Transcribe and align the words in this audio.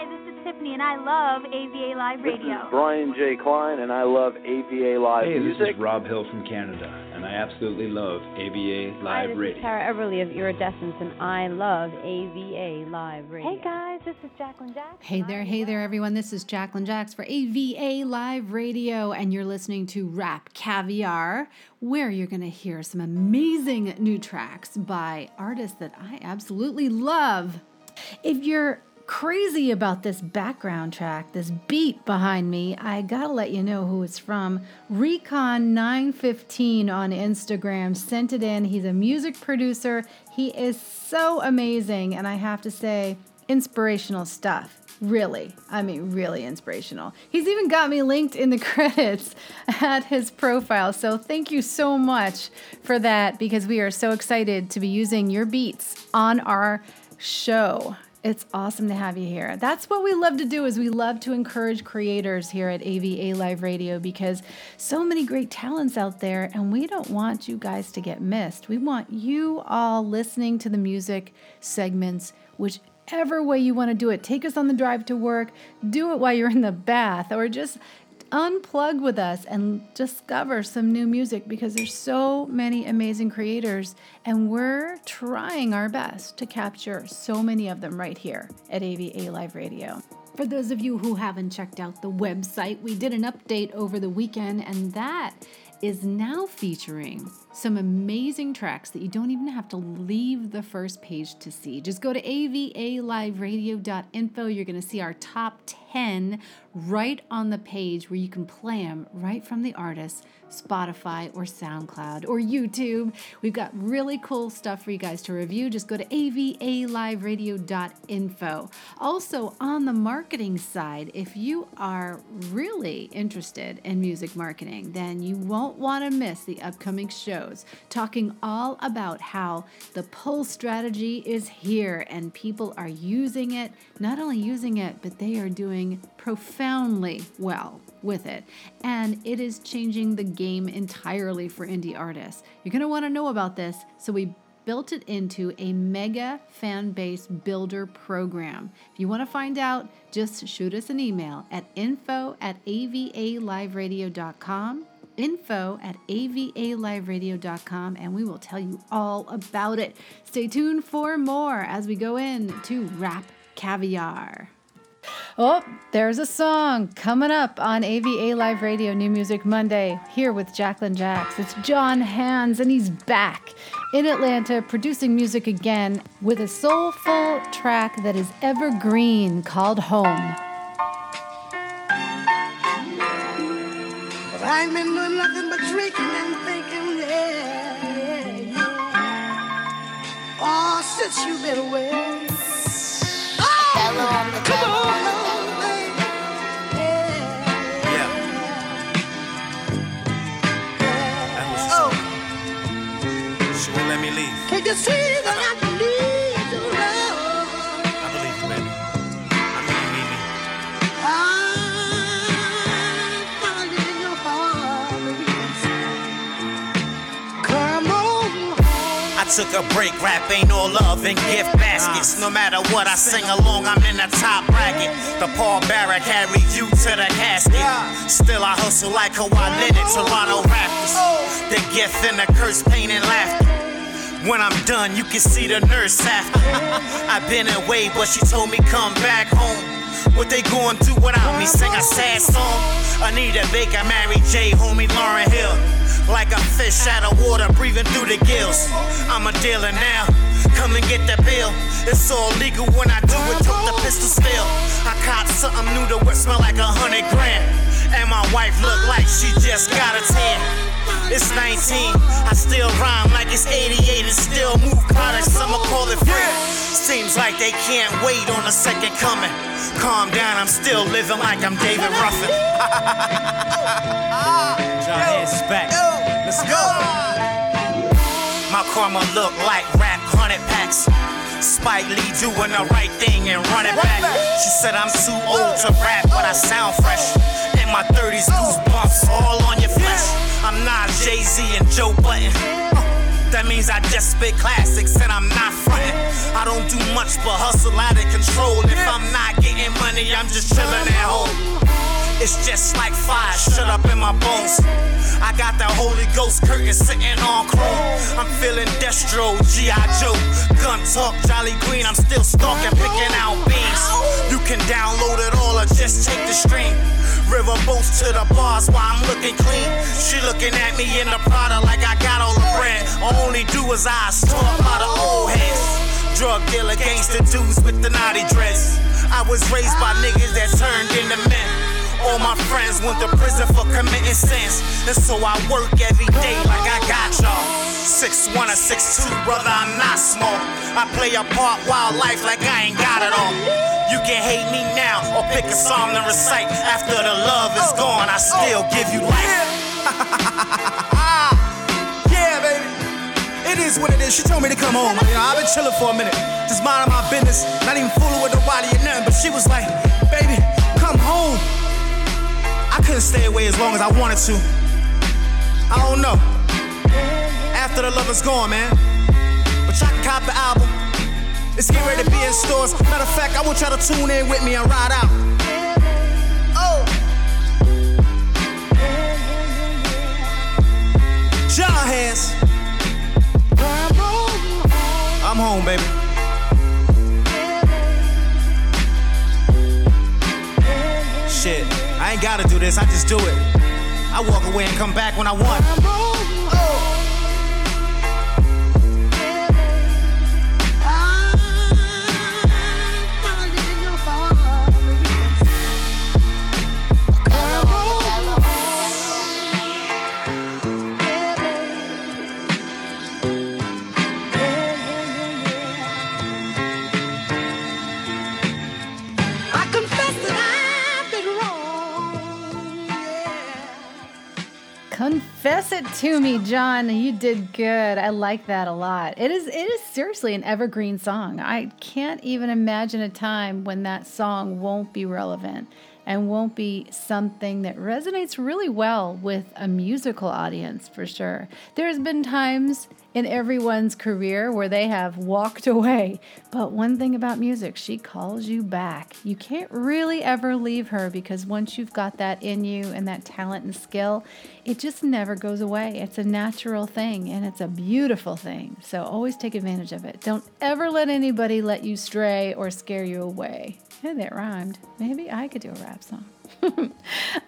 Hi, 0.00 0.08
this 0.08 0.32
is 0.32 0.44
Tiffany, 0.44 0.72
and 0.72 0.80
I 0.80 0.96
love 0.96 1.44
AVA 1.44 1.92
Live 1.94 2.24
Radio. 2.24 2.40
This 2.40 2.64
is 2.64 2.70
Brian 2.70 3.12
J. 3.12 3.36
Klein, 3.36 3.80
and 3.80 3.92
I 3.92 4.02
love 4.02 4.32
AVA 4.34 4.98
Live 4.98 5.26
hey, 5.26 5.38
Music. 5.38 5.58
this 5.58 5.74
is 5.74 5.78
Rob 5.78 6.06
Hill 6.06 6.24
from 6.30 6.42
Canada, 6.46 6.86
and 7.14 7.22
I 7.22 7.28
absolutely 7.28 7.88
love 7.88 8.22
AVA 8.22 8.96
Live 9.04 9.04
Hi, 9.04 9.26
this 9.26 9.36
Radio. 9.36 9.56
is 9.58 9.62
Tara 9.62 9.92
Everly 9.92 10.22
of 10.22 10.30
Iridescence, 10.34 10.94
and 11.02 11.12
I 11.20 11.48
love 11.48 11.92
AVA 11.92 12.88
Live 12.90 13.28
Radio. 13.28 13.50
Hey 13.50 13.60
guys, 13.62 14.00
this 14.06 14.16
is 14.24 14.30
Jacqueline 14.38 14.72
Jackson. 14.72 14.96
Hey 15.00 15.20
there, 15.20 15.44
hey 15.44 15.64
there, 15.64 15.82
everyone. 15.82 16.14
This 16.14 16.32
is 16.32 16.44
Jacqueline 16.44 16.86
Jax 16.86 17.12
for 17.12 17.26
AVA 17.28 18.06
Live 18.06 18.52
Radio, 18.52 19.12
and 19.12 19.34
you're 19.34 19.44
listening 19.44 19.84
to 19.88 20.06
Rap 20.06 20.54
Caviar, 20.54 21.50
where 21.80 22.08
you're 22.08 22.26
going 22.26 22.40
to 22.40 22.48
hear 22.48 22.82
some 22.82 23.02
amazing 23.02 23.96
new 23.98 24.18
tracks 24.18 24.78
by 24.78 25.28
artists 25.36 25.76
that 25.78 25.92
I 26.00 26.18
absolutely 26.22 26.88
love. 26.88 27.60
If 28.22 28.38
you're 28.44 28.82
crazy 29.10 29.72
about 29.72 30.04
this 30.04 30.20
background 30.20 30.92
track, 30.92 31.32
this 31.32 31.50
beat 31.66 32.04
behind 32.04 32.48
me, 32.48 32.76
I 32.76 33.02
gotta 33.02 33.32
let 33.32 33.50
you 33.50 33.60
know 33.60 33.84
who 33.84 34.04
it's 34.04 34.20
from. 34.20 34.60
Recon915 34.90 36.88
on 36.88 37.10
Instagram 37.10 37.96
sent 37.96 38.32
it 38.32 38.44
in. 38.44 38.66
He's 38.66 38.84
a 38.84 38.92
music 38.92 39.40
producer. 39.40 40.04
He 40.30 40.50
is 40.50 40.80
so 40.80 41.42
amazing, 41.42 42.14
and 42.14 42.28
I 42.28 42.36
have 42.36 42.62
to 42.62 42.70
say, 42.70 43.16
inspirational 43.48 44.26
stuff. 44.26 44.78
Really, 45.00 45.56
I 45.68 45.82
mean, 45.82 46.12
really 46.12 46.44
inspirational. 46.44 47.12
He's 47.28 47.48
even 47.48 47.66
got 47.66 47.90
me 47.90 48.04
linked 48.04 48.36
in 48.36 48.50
the 48.50 48.58
credits 48.60 49.34
at 49.80 50.04
his 50.04 50.30
profile. 50.30 50.92
So, 50.92 51.18
thank 51.18 51.50
you 51.50 51.62
so 51.62 51.98
much 51.98 52.48
for 52.84 53.00
that 53.00 53.40
because 53.40 53.66
we 53.66 53.80
are 53.80 53.90
so 53.90 54.12
excited 54.12 54.70
to 54.70 54.78
be 54.78 54.86
using 54.86 55.30
your 55.30 55.46
beats 55.46 56.06
on 56.14 56.38
our 56.38 56.84
show. 57.18 57.96
It's 58.22 58.44
awesome 58.52 58.88
to 58.88 58.94
have 58.94 59.16
you 59.16 59.26
here. 59.26 59.56
That's 59.56 59.88
what 59.88 60.04
we 60.04 60.12
love 60.12 60.36
to 60.36 60.44
do 60.44 60.66
is 60.66 60.78
we 60.78 60.90
love 60.90 61.20
to 61.20 61.32
encourage 61.32 61.84
creators 61.84 62.50
here 62.50 62.68
at 62.68 62.82
AVA 62.82 63.34
Live 63.34 63.62
Radio 63.62 63.98
because 63.98 64.42
so 64.76 65.02
many 65.02 65.24
great 65.24 65.50
talents 65.50 65.96
out 65.96 66.20
there 66.20 66.50
and 66.52 66.70
we 66.70 66.86
don't 66.86 67.08
want 67.08 67.48
you 67.48 67.56
guys 67.56 67.90
to 67.92 68.02
get 68.02 68.20
missed. 68.20 68.68
We 68.68 68.76
want 68.76 69.10
you 69.10 69.62
all 69.64 70.06
listening 70.06 70.58
to 70.58 70.68
the 70.68 70.76
music 70.76 71.32
segments 71.60 72.34
whichever 72.58 73.42
way 73.42 73.58
you 73.58 73.72
want 73.72 73.90
to 73.90 73.94
do 73.94 74.10
it. 74.10 74.22
Take 74.22 74.44
us 74.44 74.58
on 74.58 74.68
the 74.68 74.74
drive 74.74 75.06
to 75.06 75.16
work, 75.16 75.50
do 75.88 76.12
it 76.12 76.18
while 76.18 76.34
you're 76.34 76.50
in 76.50 76.60
the 76.60 76.72
bath 76.72 77.32
or 77.32 77.48
just 77.48 77.78
unplug 78.30 79.00
with 79.00 79.18
us 79.18 79.44
and 79.44 79.82
discover 79.94 80.62
some 80.62 80.92
new 80.92 81.06
music 81.06 81.48
because 81.48 81.74
there's 81.74 81.94
so 81.94 82.46
many 82.46 82.86
amazing 82.86 83.30
creators 83.30 83.94
and 84.24 84.48
we're 84.48 84.98
trying 85.04 85.74
our 85.74 85.88
best 85.88 86.38
to 86.38 86.46
capture 86.46 87.06
so 87.06 87.42
many 87.42 87.68
of 87.68 87.80
them 87.80 87.98
right 87.98 88.16
here 88.16 88.48
at 88.70 88.82
AVA 88.82 89.30
Live 89.30 89.54
Radio. 89.54 90.02
For 90.36 90.46
those 90.46 90.70
of 90.70 90.80
you 90.80 90.96
who 90.96 91.16
haven't 91.16 91.50
checked 91.50 91.80
out 91.80 92.00
the 92.00 92.10
website, 92.10 92.80
we 92.80 92.94
did 92.94 93.12
an 93.12 93.22
update 93.22 93.72
over 93.72 93.98
the 93.98 94.08
weekend 94.08 94.64
and 94.64 94.92
that 94.94 95.34
is 95.82 96.04
now 96.04 96.46
featuring 96.46 97.30
some 97.52 97.76
amazing 97.76 98.54
tracks 98.54 98.90
that 98.90 99.02
you 99.02 99.08
don't 99.08 99.30
even 99.30 99.48
have 99.48 99.68
to 99.68 99.76
leave 99.76 100.52
the 100.52 100.62
first 100.62 101.02
page 101.02 101.38
to 101.40 101.50
see. 101.50 101.80
Just 101.80 102.00
go 102.00 102.12
to 102.12 102.22
avaliveradio.info. 102.22 104.46
You're 104.46 104.64
going 104.64 104.80
to 104.80 104.86
see 104.86 105.00
our 105.00 105.14
top 105.14 105.60
10 105.92 106.38
right 106.74 107.20
on 107.30 107.50
the 107.50 107.58
page 107.58 108.08
where 108.08 108.18
you 108.18 108.28
can 108.28 108.46
play 108.46 108.84
them 108.84 109.08
right 109.12 109.44
from 109.44 109.62
the 109.62 109.74
artist, 109.74 110.24
Spotify 110.48 111.28
or 111.34 111.42
SoundCloud 111.42 112.28
or 112.28 112.38
YouTube. 112.38 113.12
We've 113.42 113.52
got 113.52 113.72
really 113.74 114.18
cool 114.18 114.48
stuff 114.50 114.84
for 114.84 114.92
you 114.92 114.98
guys 114.98 115.22
to 115.22 115.32
review. 115.32 115.68
Just 115.70 115.88
go 115.88 115.96
to 115.96 116.04
avaliveradio.info. 116.04 118.70
Also, 118.98 119.56
on 119.60 119.84
the 119.84 119.92
marketing 119.92 120.58
side, 120.58 121.10
if 121.14 121.36
you 121.36 121.66
are 121.76 122.20
really 122.50 123.10
interested 123.12 123.80
in 123.84 124.00
music 124.00 124.34
marketing, 124.36 124.92
then 124.92 125.20
you 125.22 125.36
won't 125.36 125.76
want 125.76 126.04
to 126.04 126.10
miss 126.16 126.44
the 126.44 126.62
upcoming 126.62 127.10
shows 127.40 127.64
talking 127.88 128.36
all 128.42 128.78
about 128.82 129.20
how 129.20 129.64
the 129.94 130.02
pull 130.04 130.44
strategy 130.44 131.22
is 131.26 131.48
here 131.48 132.06
and 132.08 132.32
people 132.34 132.72
are 132.76 132.88
using 132.88 133.52
it, 133.52 133.72
not 133.98 134.18
only 134.18 134.38
using 134.38 134.76
it, 134.78 134.96
but 135.02 135.18
they 135.18 135.38
are 135.38 135.48
doing 135.48 136.00
profoundly 136.16 137.22
well 137.38 137.80
with 138.02 138.26
it. 138.26 138.44
And 138.82 139.20
it 139.24 139.38
is 139.40 139.58
changing 139.60 140.16
the 140.16 140.24
game 140.24 140.68
entirely 140.68 141.48
for 141.48 141.66
indie 141.66 141.98
artists. 141.98 142.42
You're 142.62 142.72
going 142.72 142.82
to 142.82 142.88
want 142.88 143.04
to 143.04 143.10
know 143.10 143.28
about 143.28 143.56
this, 143.56 143.76
so 143.98 144.12
we 144.12 144.34
built 144.66 144.92
it 144.92 145.02
into 145.04 145.54
a 145.58 145.72
mega 145.72 146.38
fan 146.50 146.90
base 146.92 147.26
builder 147.26 147.86
program. 147.86 148.70
If 148.92 149.00
you 149.00 149.08
want 149.08 149.22
to 149.22 149.26
find 149.26 149.56
out, 149.58 149.88
just 150.12 150.46
shoot 150.46 150.74
us 150.74 150.90
an 150.90 151.00
email 151.00 151.46
at 151.50 151.64
info 151.74 152.36
at 152.40 152.62
avaliveradio.com 152.66 154.86
info 155.20 155.78
at 155.82 155.96
avaliveradio.com 156.08 157.96
and 158.00 158.14
we 158.14 158.24
will 158.24 158.38
tell 158.38 158.58
you 158.58 158.80
all 158.90 159.28
about 159.28 159.78
it. 159.78 159.96
Stay 160.24 160.48
tuned 160.48 160.84
for 160.84 161.16
more 161.18 161.60
as 161.60 161.86
we 161.86 161.94
go 161.94 162.16
in 162.16 162.58
to 162.62 162.86
Rap 162.98 163.24
Caviar. 163.54 164.50
Oh, 165.38 165.64
there's 165.92 166.18
a 166.18 166.26
song 166.26 166.88
coming 166.88 167.30
up 167.30 167.58
on 167.60 167.84
AVA 167.84 168.34
Live 168.36 168.62
Radio 168.62 168.92
New 168.92 169.08
Music 169.08 169.44
Monday 169.44 169.98
here 170.10 170.32
with 170.32 170.54
Jacqueline 170.54 170.94
Jax. 170.94 171.38
It's 171.38 171.54
John 171.62 172.00
Hands, 172.00 172.58
and 172.60 172.70
he's 172.70 172.90
back 172.90 173.54
in 173.94 174.06
Atlanta 174.06 174.60
producing 174.62 175.14
music 175.14 175.46
again 175.46 176.02
with 176.20 176.40
a 176.40 176.48
soulful 176.48 177.40
track 177.52 178.02
that 178.02 178.16
is 178.16 178.30
evergreen 178.42 179.42
called 179.42 179.78
Home. 179.78 180.49
But 184.50 184.56
I 184.56 184.62
ain't 184.64 184.74
been 184.74 184.86
doing 184.96 185.16
nothing 185.16 185.48
but 185.48 185.60
drinking 185.70 186.10
and 186.20 186.34
thinking, 186.44 186.98
yeah, 186.98 187.30
yeah, 187.86 188.26
yeah. 188.50 190.40
Oh, 190.40 190.82
since 190.82 191.24
you've 191.24 191.40
been 191.40 191.58
away. 191.68 191.90
Oh, 193.38 193.46
Hello, 193.78 194.42
Come 194.50 194.70
on, 194.74 194.89
took 219.40 219.64
a 219.64 219.74
break, 219.74 219.92
rap 220.02 220.30
ain't 220.30 220.52
all 220.52 220.68
love 220.68 221.04
and 221.04 221.16
gift 221.32 221.52
baskets. 221.56 222.20
No 222.20 222.28
matter 222.28 222.60
what 222.74 222.86
I 222.86 222.94
sing 222.94 223.24
along, 223.24 223.64
I'm 223.64 223.82
in 223.88 223.96
the 223.96 224.08
top 224.20 224.44
bracket. 224.46 224.92
The 225.16 225.32
Paul 225.36 225.60
Barra 225.64 225.98
carry 226.00 226.44
you 226.52 226.68
to 226.68 226.90
the 227.00 227.08
casket. 227.16 227.64
Still 228.10 228.44
I 228.44 228.52
hustle 228.60 228.92
like 228.92 229.14
Kawhi 229.14 229.32
Leonard, 229.32 229.88
Toronto 229.96 230.44
Raptors. 230.44 230.92
The 231.48 231.60
gift 231.72 232.04
and 232.04 232.18
the 232.20 232.28
curse, 232.36 232.62
pain 232.62 232.90
and 232.90 233.02
laughter. 233.04 233.48
When 234.28 234.42
I'm 234.42 234.52
done, 234.66 234.94
you 234.94 235.04
can 235.04 235.20
see 235.20 235.46
the 235.46 235.60
nurse 235.60 236.04
after. 236.04 236.40
I've 237.08 237.26
been 237.30 237.48
away, 237.64 237.88
but 237.96 238.08
she 238.08 238.20
told 238.20 238.50
me 238.50 238.58
come 238.68 238.92
back 239.00 239.28
home. 239.32 239.56
What 240.16 240.28
they 240.28 240.42
going 240.52 240.76
do 240.84 240.94
without 241.00 241.38
me? 241.38 241.46
Sing 241.46 241.72
a 241.72 241.80
sad 241.80 242.20
song. 242.20 242.60
Anita 243.08 243.48
Baker, 243.52 243.80
Mary 243.88 244.20
J, 244.28 244.50
homie 244.52 244.88
Lauryn 244.88 245.32
Hill. 245.32 245.79
Like 246.10 246.32
a 246.32 246.40
fish 246.58 246.86
out 246.86 247.06
of 247.06 247.22
water, 247.22 247.46
breathing 247.54 247.84
through 247.94 248.10
the 248.10 248.18
gills. 248.26 248.68
I'm 249.08 249.26
a 249.26 249.32
dealer 249.40 249.72
now. 249.72 250.06
Come 250.58 250.74
and 250.76 250.84
get 250.88 251.06
the 251.06 251.16
bill. 251.22 251.50
It's 251.86 252.10
all 252.10 252.30
legal 252.36 252.66
when 252.76 252.90
I 252.90 253.00
do 253.00 253.16
it. 253.32 253.38
Took 253.46 253.62
the 253.64 253.74
pistol 253.80 254.10
still. 254.10 254.46
I 254.84 254.92
caught 255.06 255.28
something 255.28 255.64
new 255.72 255.86
to 255.88 256.04
what 256.04 256.16
smell 256.16 256.38
like 256.40 256.58
a 256.58 256.66
hundred 256.66 257.08
grand. 257.14 257.46
And 257.94 258.10
my 258.10 258.26
wife 258.34 258.54
look 258.60 258.80
like 258.88 259.06
she 259.06 259.30
just 259.40 259.70
got 259.70 259.96
a 259.96 260.02
tan. 260.12 260.40
It's 261.10 261.30
19, 261.34 261.94
I 262.26 262.34
still 262.34 262.68
rhyme 262.78 263.10
like 263.12 263.32
it's 263.32 263.46
88 263.46 264.04
and 264.04 264.12
still 264.12 264.58
move 264.58 264.78
products. 264.94 265.34
I'ma 265.36 265.58
call 265.66 265.88
it 265.90 265.98
free. 265.98 266.59
Seems 266.90 267.16
like 267.16 267.38
they 267.38 267.52
can't 267.70 267.94
wait 268.02 268.28
on 268.34 268.44
a 268.46 268.50
second 268.50 268.90
coming. 268.98 269.30
Calm 269.78 270.10
down, 270.10 270.36
I'm 270.36 270.48
still 270.48 270.82
living 270.86 271.20
like 271.20 271.38
I'm 271.38 271.54
David 271.62 271.86
Ruffin. 271.86 272.26
John 274.82 275.22
is 275.22 275.30
back. 275.46 275.70
Let's 276.26 276.42
go. 276.50 276.58
My 278.50 278.66
karma 278.74 279.06
look 279.14 279.30
like 279.46 279.62
rap 279.78 280.02
hundred 280.10 280.42
packs. 280.50 280.90
Spike 281.38 281.86
Lee 281.86 282.10
doing 282.18 282.50
the 282.50 282.66
right 282.74 282.90
thing 282.98 283.30
and 283.30 283.46
running 283.54 283.76
back. 283.78 284.02
She 284.42 284.50
said 284.50 284.74
I'm 284.74 284.90
too 284.90 285.14
old 285.30 285.62
to 285.62 285.70
rap, 285.86 286.10
but 286.10 286.26
I 286.26 286.32
sound 286.32 286.74
fresh. 286.82 287.14
In 287.62 287.70
my 287.70 287.84
30s, 287.94 288.26
goosebumps 288.26 289.08
all 289.08 289.38
on 289.44 289.60
your 289.60 289.70
flesh. 289.70 290.10
I'm 290.42 290.64
not 290.64 290.90
Jay 291.06 291.22
Z 291.22 291.40
and 291.56 291.70
Joe 291.70 291.94
Budden. 292.02 292.89
That 293.30 293.46
means 293.46 293.70
I 293.70 293.78
just 293.90 294.12
spit 294.12 294.36
classics 294.36 295.00
and 295.00 295.10
I'm 295.12 295.28
not 295.28 295.52
frontin'. 295.52 295.94
I 296.34 296.44
don't 296.44 296.68
do 296.68 296.78
much 296.94 297.16
but 297.22 297.38
hustle 297.38 297.78
out 297.78 297.96
of 297.96 298.10
control. 298.10 298.60
If 298.64 298.88
I'm 298.88 299.06
not 299.12 299.40
getting 299.40 299.72
money, 299.80 300.12
I'm 300.12 300.26
just 300.26 300.52
chillin' 300.52 300.90
at 300.90 301.06
home. 301.06 301.89
It's 302.20 302.36
just 302.44 302.76
like 302.76 302.92
fire, 302.92 303.32
shut 303.32 303.64
up 303.72 303.80
in 303.88 303.96
my 303.96 304.12
bones. 304.12 304.60
I 305.24 305.32
got 305.40 305.56
that 305.56 305.72
Holy 305.72 306.04
Ghost 306.12 306.44
curtain 306.44 306.68
sitting 306.76 307.16
on 307.24 307.48
chrome. 307.48 307.80
I'm 308.20 308.28
feeling 308.36 308.68
Destro, 308.76 309.40
G.I. 309.40 309.72
Joe. 309.96 310.12
Gun 310.60 310.84
talk, 310.84 311.16
Jolly 311.24 311.56
Green, 311.64 311.88
I'm 311.88 311.96
still 311.96 312.20
stalking, 312.20 312.76
picking 312.76 313.14
out 313.16 313.40
beans. 313.48 313.82
You 314.28 314.36
can 314.44 314.60
download 314.68 315.16
it 315.16 315.32
all 315.40 315.56
or 315.56 315.64
just 315.64 316.04
take 316.04 316.20
the 316.28 316.36
stream. 316.36 316.76
River 317.32 317.56
boats 317.64 318.04
to 318.04 318.12
the 318.12 318.28
bars 318.36 318.68
while 318.68 318.84
I'm 318.84 319.00
looking 319.08 319.32
clean. 319.40 319.70
She 319.96 320.20
looking 320.20 320.52
at 320.52 320.76
me 320.76 321.00
in 321.00 321.08
the 321.08 321.20
Prada 321.24 321.64
like 321.64 321.80
I 321.80 321.96
got 322.04 322.20
all 322.20 322.36
the 322.36 322.44
bread. 322.60 322.84
All 323.00 323.16
only 323.24 323.48
do 323.48 323.64
is 323.72 323.88
I 323.88 324.12
talk 324.28 324.60
by 324.60 324.76
the 324.76 324.90
old 324.92 325.32
heads. 325.32 326.20
Drug 326.20 326.44
dealer, 326.52 326.76
gangster 326.76 327.24
dudes 327.32 327.64
with 327.64 327.80
the 327.80 327.88
naughty 327.88 328.28
dress. 328.28 328.76
I 329.08 329.24
was 329.24 329.40
raised 329.48 329.72
by 329.80 329.96
niggas 330.04 330.36
that 330.36 330.52
turned 330.60 330.92
into 331.00 331.16
men. 331.32 331.69
All 332.08 332.18
my 332.18 332.34
friends 332.48 332.80
went 332.80 332.98
to 333.00 333.08
prison 333.16 333.46
for 333.52 333.64
committing 333.68 334.16
sins. 334.16 334.62
And 334.88 334.96
so 334.96 335.20
I 335.20 335.36
work 335.52 335.68
every 335.80 336.06
day 336.06 336.36
like 336.48 336.64
I 336.64 336.80
got 336.88 337.12
y'all. 337.20 337.44
Six 337.70 338.28
one 338.34 338.48
or 338.48 338.56
six 338.56 338.96
two, 338.96 339.12
brother, 339.24 339.50
I'm 339.50 339.76
not 339.76 339.98
small. 339.98 340.38
I 340.76 340.88
play 340.96 341.12
a 341.14 341.24
part 341.36 341.60
wild 341.68 341.96
life 341.96 342.24
like 342.24 342.40
I 342.40 342.72
ain't 342.72 342.78
got 342.78 343.02
it 343.02 343.12
all. 343.12 343.34
You 343.92 343.98
can 344.06 344.22
hate 344.22 344.46
me 344.52 344.62
now 344.74 345.02
or 345.16 345.22
pick 345.34 345.44
a 345.44 345.52
song 345.56 345.92
to 345.94 346.00
recite. 346.06 346.48
After 346.48 346.94
the 346.96 347.14
love 347.26 347.52
is 347.56 347.72
gone, 347.76 348.08
I 348.08 348.18
still 348.18 348.64
give 348.72 348.88
you 348.94 349.02
life. 349.04 349.46
Yeah, 352.10 352.42
baby. 352.42 352.66
It 353.50 353.58
is 353.58 353.78
what 353.78 353.92
it 353.92 354.00
is. 354.00 354.14
She 354.14 354.22
told 354.22 354.42
me 354.42 354.48
to 354.48 354.56
come 354.56 354.74
home. 354.74 354.96
You 355.08 355.14
know, 355.14 355.22
I've 355.22 355.38
been 355.38 355.46
chilling 355.54 355.72
for 355.78 355.90
a 355.90 355.96
minute, 355.96 356.14
just 356.48 356.62
minding 356.62 356.92
my 356.92 357.02
business, 357.10 357.44
not 357.64 357.76
even 357.76 357.90
fooling 357.98 358.20
with 358.22 358.34
nobody 358.34 358.68
or 358.76 358.82
nothing. 358.84 359.04
But 359.06 359.14
she 359.14 359.30
was 359.30 359.46
like, 359.48 359.66
baby, 360.10 360.36
come 360.78 360.98
home. 360.98 361.38
Couldn't 362.90 363.02
stay 363.02 363.26
away 363.26 363.46
as 363.46 363.56
long 363.56 363.72
as 363.76 363.80
I 363.80 363.86
wanted 364.00 364.18
to. 364.26 364.34
I 365.70 365.78
don't 365.78 366.02
know. 366.02 366.14
After 367.54 367.82
the 367.82 367.90
love 367.92 368.10
is 368.10 368.20
gone, 368.20 368.50
man. 368.50 368.68
But 369.64 369.78
y'all 369.78 369.90
can 369.90 370.02
cop 370.02 370.24
the 370.24 370.36
album. 370.36 370.68
It's 371.56 371.70
getting 371.70 371.86
ready 371.86 372.02
to 372.02 372.10
be 372.10 372.20
in 372.20 372.32
stores. 372.32 372.72
Matter 372.82 373.04
of 373.04 373.14
fact, 373.14 373.36
I 373.38 373.46
want 373.46 373.60
y'all 373.60 373.78
to 373.78 373.86
tune 373.86 374.10
in 374.10 374.28
with 374.28 374.42
me 374.42 374.56
and 374.56 374.68
ride 374.68 374.90
out. 374.90 375.08
Oh. 376.56 376.84
John 381.48 381.86
hands. 381.86 382.34
I'm 385.22 385.36
home, 385.36 385.64
baby. 385.64 385.99
I 392.10 392.14
ain't 392.14 392.22
gotta 392.22 392.48
do 392.48 392.58
this, 392.58 392.76
I 392.76 392.84
just 392.86 393.06
do 393.06 393.16
it. 393.16 393.34
I 394.12 394.20
walk 394.28 394.44
away 394.52 394.64
and 394.64 394.76
come 394.76 394.92
back 394.92 395.16
when 395.16 395.28
I 395.28 395.32
want. 395.32 396.09
Me, 426.20 426.38
John. 426.38 426.90
You 426.94 427.12
did 427.12 427.54
good. 427.54 427.96
I 427.96 428.10
like 428.10 428.46
that 428.46 428.68
a 428.68 428.72
lot. 428.72 429.18
It 429.18 429.30
is 429.30 429.46
it 429.46 429.54
is 429.54 429.80
seriously 429.80 430.34
an 430.34 430.44
evergreen 430.44 430.98
song. 430.98 431.40
I 431.40 431.66
can't 431.80 432.22
even 432.22 432.50
imagine 432.50 433.00
a 433.00 433.08
time 433.08 433.64
when 433.64 433.84
that 433.84 434.06
song 434.06 434.60
won't 434.60 434.92
be 434.92 435.06
relevant 435.06 435.68
and 436.06 436.28
won't 436.28 436.54
be 436.54 436.86
something 436.90 437.62
that 437.62 437.76
resonates 437.76 438.38
really 438.38 438.68
well 438.68 439.14
with 439.14 439.52
a 439.56 439.68
musical 439.68 440.28
audience 440.28 440.88
for 440.88 441.06
sure. 441.06 441.48
There's 441.74 441.98
been 441.98 442.22
times 442.22 442.88
in 443.12 443.26
everyone's 443.26 443.94
career 443.94 444.52
where 444.52 444.68
they 444.68 444.86
have 444.86 445.16
walked 445.16 445.66
away. 445.66 446.20
But 446.50 446.72
one 446.72 446.98
thing 446.98 447.14
about 447.14 447.38
music, 447.38 447.76
she 447.76 447.98
calls 447.98 448.46
you 448.46 448.62
back. 448.62 449.16
You 449.24 449.36
can't 449.36 449.70
really 449.70 450.22
ever 450.22 450.56
leave 450.56 450.88
her 450.88 451.10
because 451.10 451.46
once 451.46 451.76
you've 451.78 451.92
got 451.92 452.18
that 452.18 452.42
in 452.42 452.64
you 452.64 452.84
and 452.86 453.06
that 453.08 453.24
talent 453.24 453.64
and 453.64 453.74
skill, 453.74 454.24
it 454.64 454.78
just 454.78 455.02
never 455.02 455.34
goes 455.34 455.60
away. 455.60 455.98
It's 455.98 456.18
a 456.18 456.24
natural 456.24 456.86
thing 456.86 457.28
and 457.28 457.44
it's 457.44 457.60
a 457.60 457.68
beautiful 457.68 458.36
thing. 458.36 458.76
So 458.82 459.02
always 459.02 459.36
take 459.36 459.54
advantage 459.54 459.92
of 459.92 460.04
it. 460.04 460.20
Don't 460.20 460.44
ever 460.60 460.90
let 460.90 461.08
anybody 461.08 461.62
let 461.62 461.84
you 461.84 461.96
stray 461.96 462.54
or 462.54 462.70
scare 462.70 463.04
you 463.04 463.22
away. 463.22 463.78
Hey, 464.02 464.14
that 464.14 464.34
rhymed. 464.34 464.78
Maybe 464.98 465.30
I 465.30 465.46
could 465.46 465.60
do 465.60 465.68
a 465.68 465.74
rap 465.74 466.02
song. 466.02 466.24
All 466.62 466.80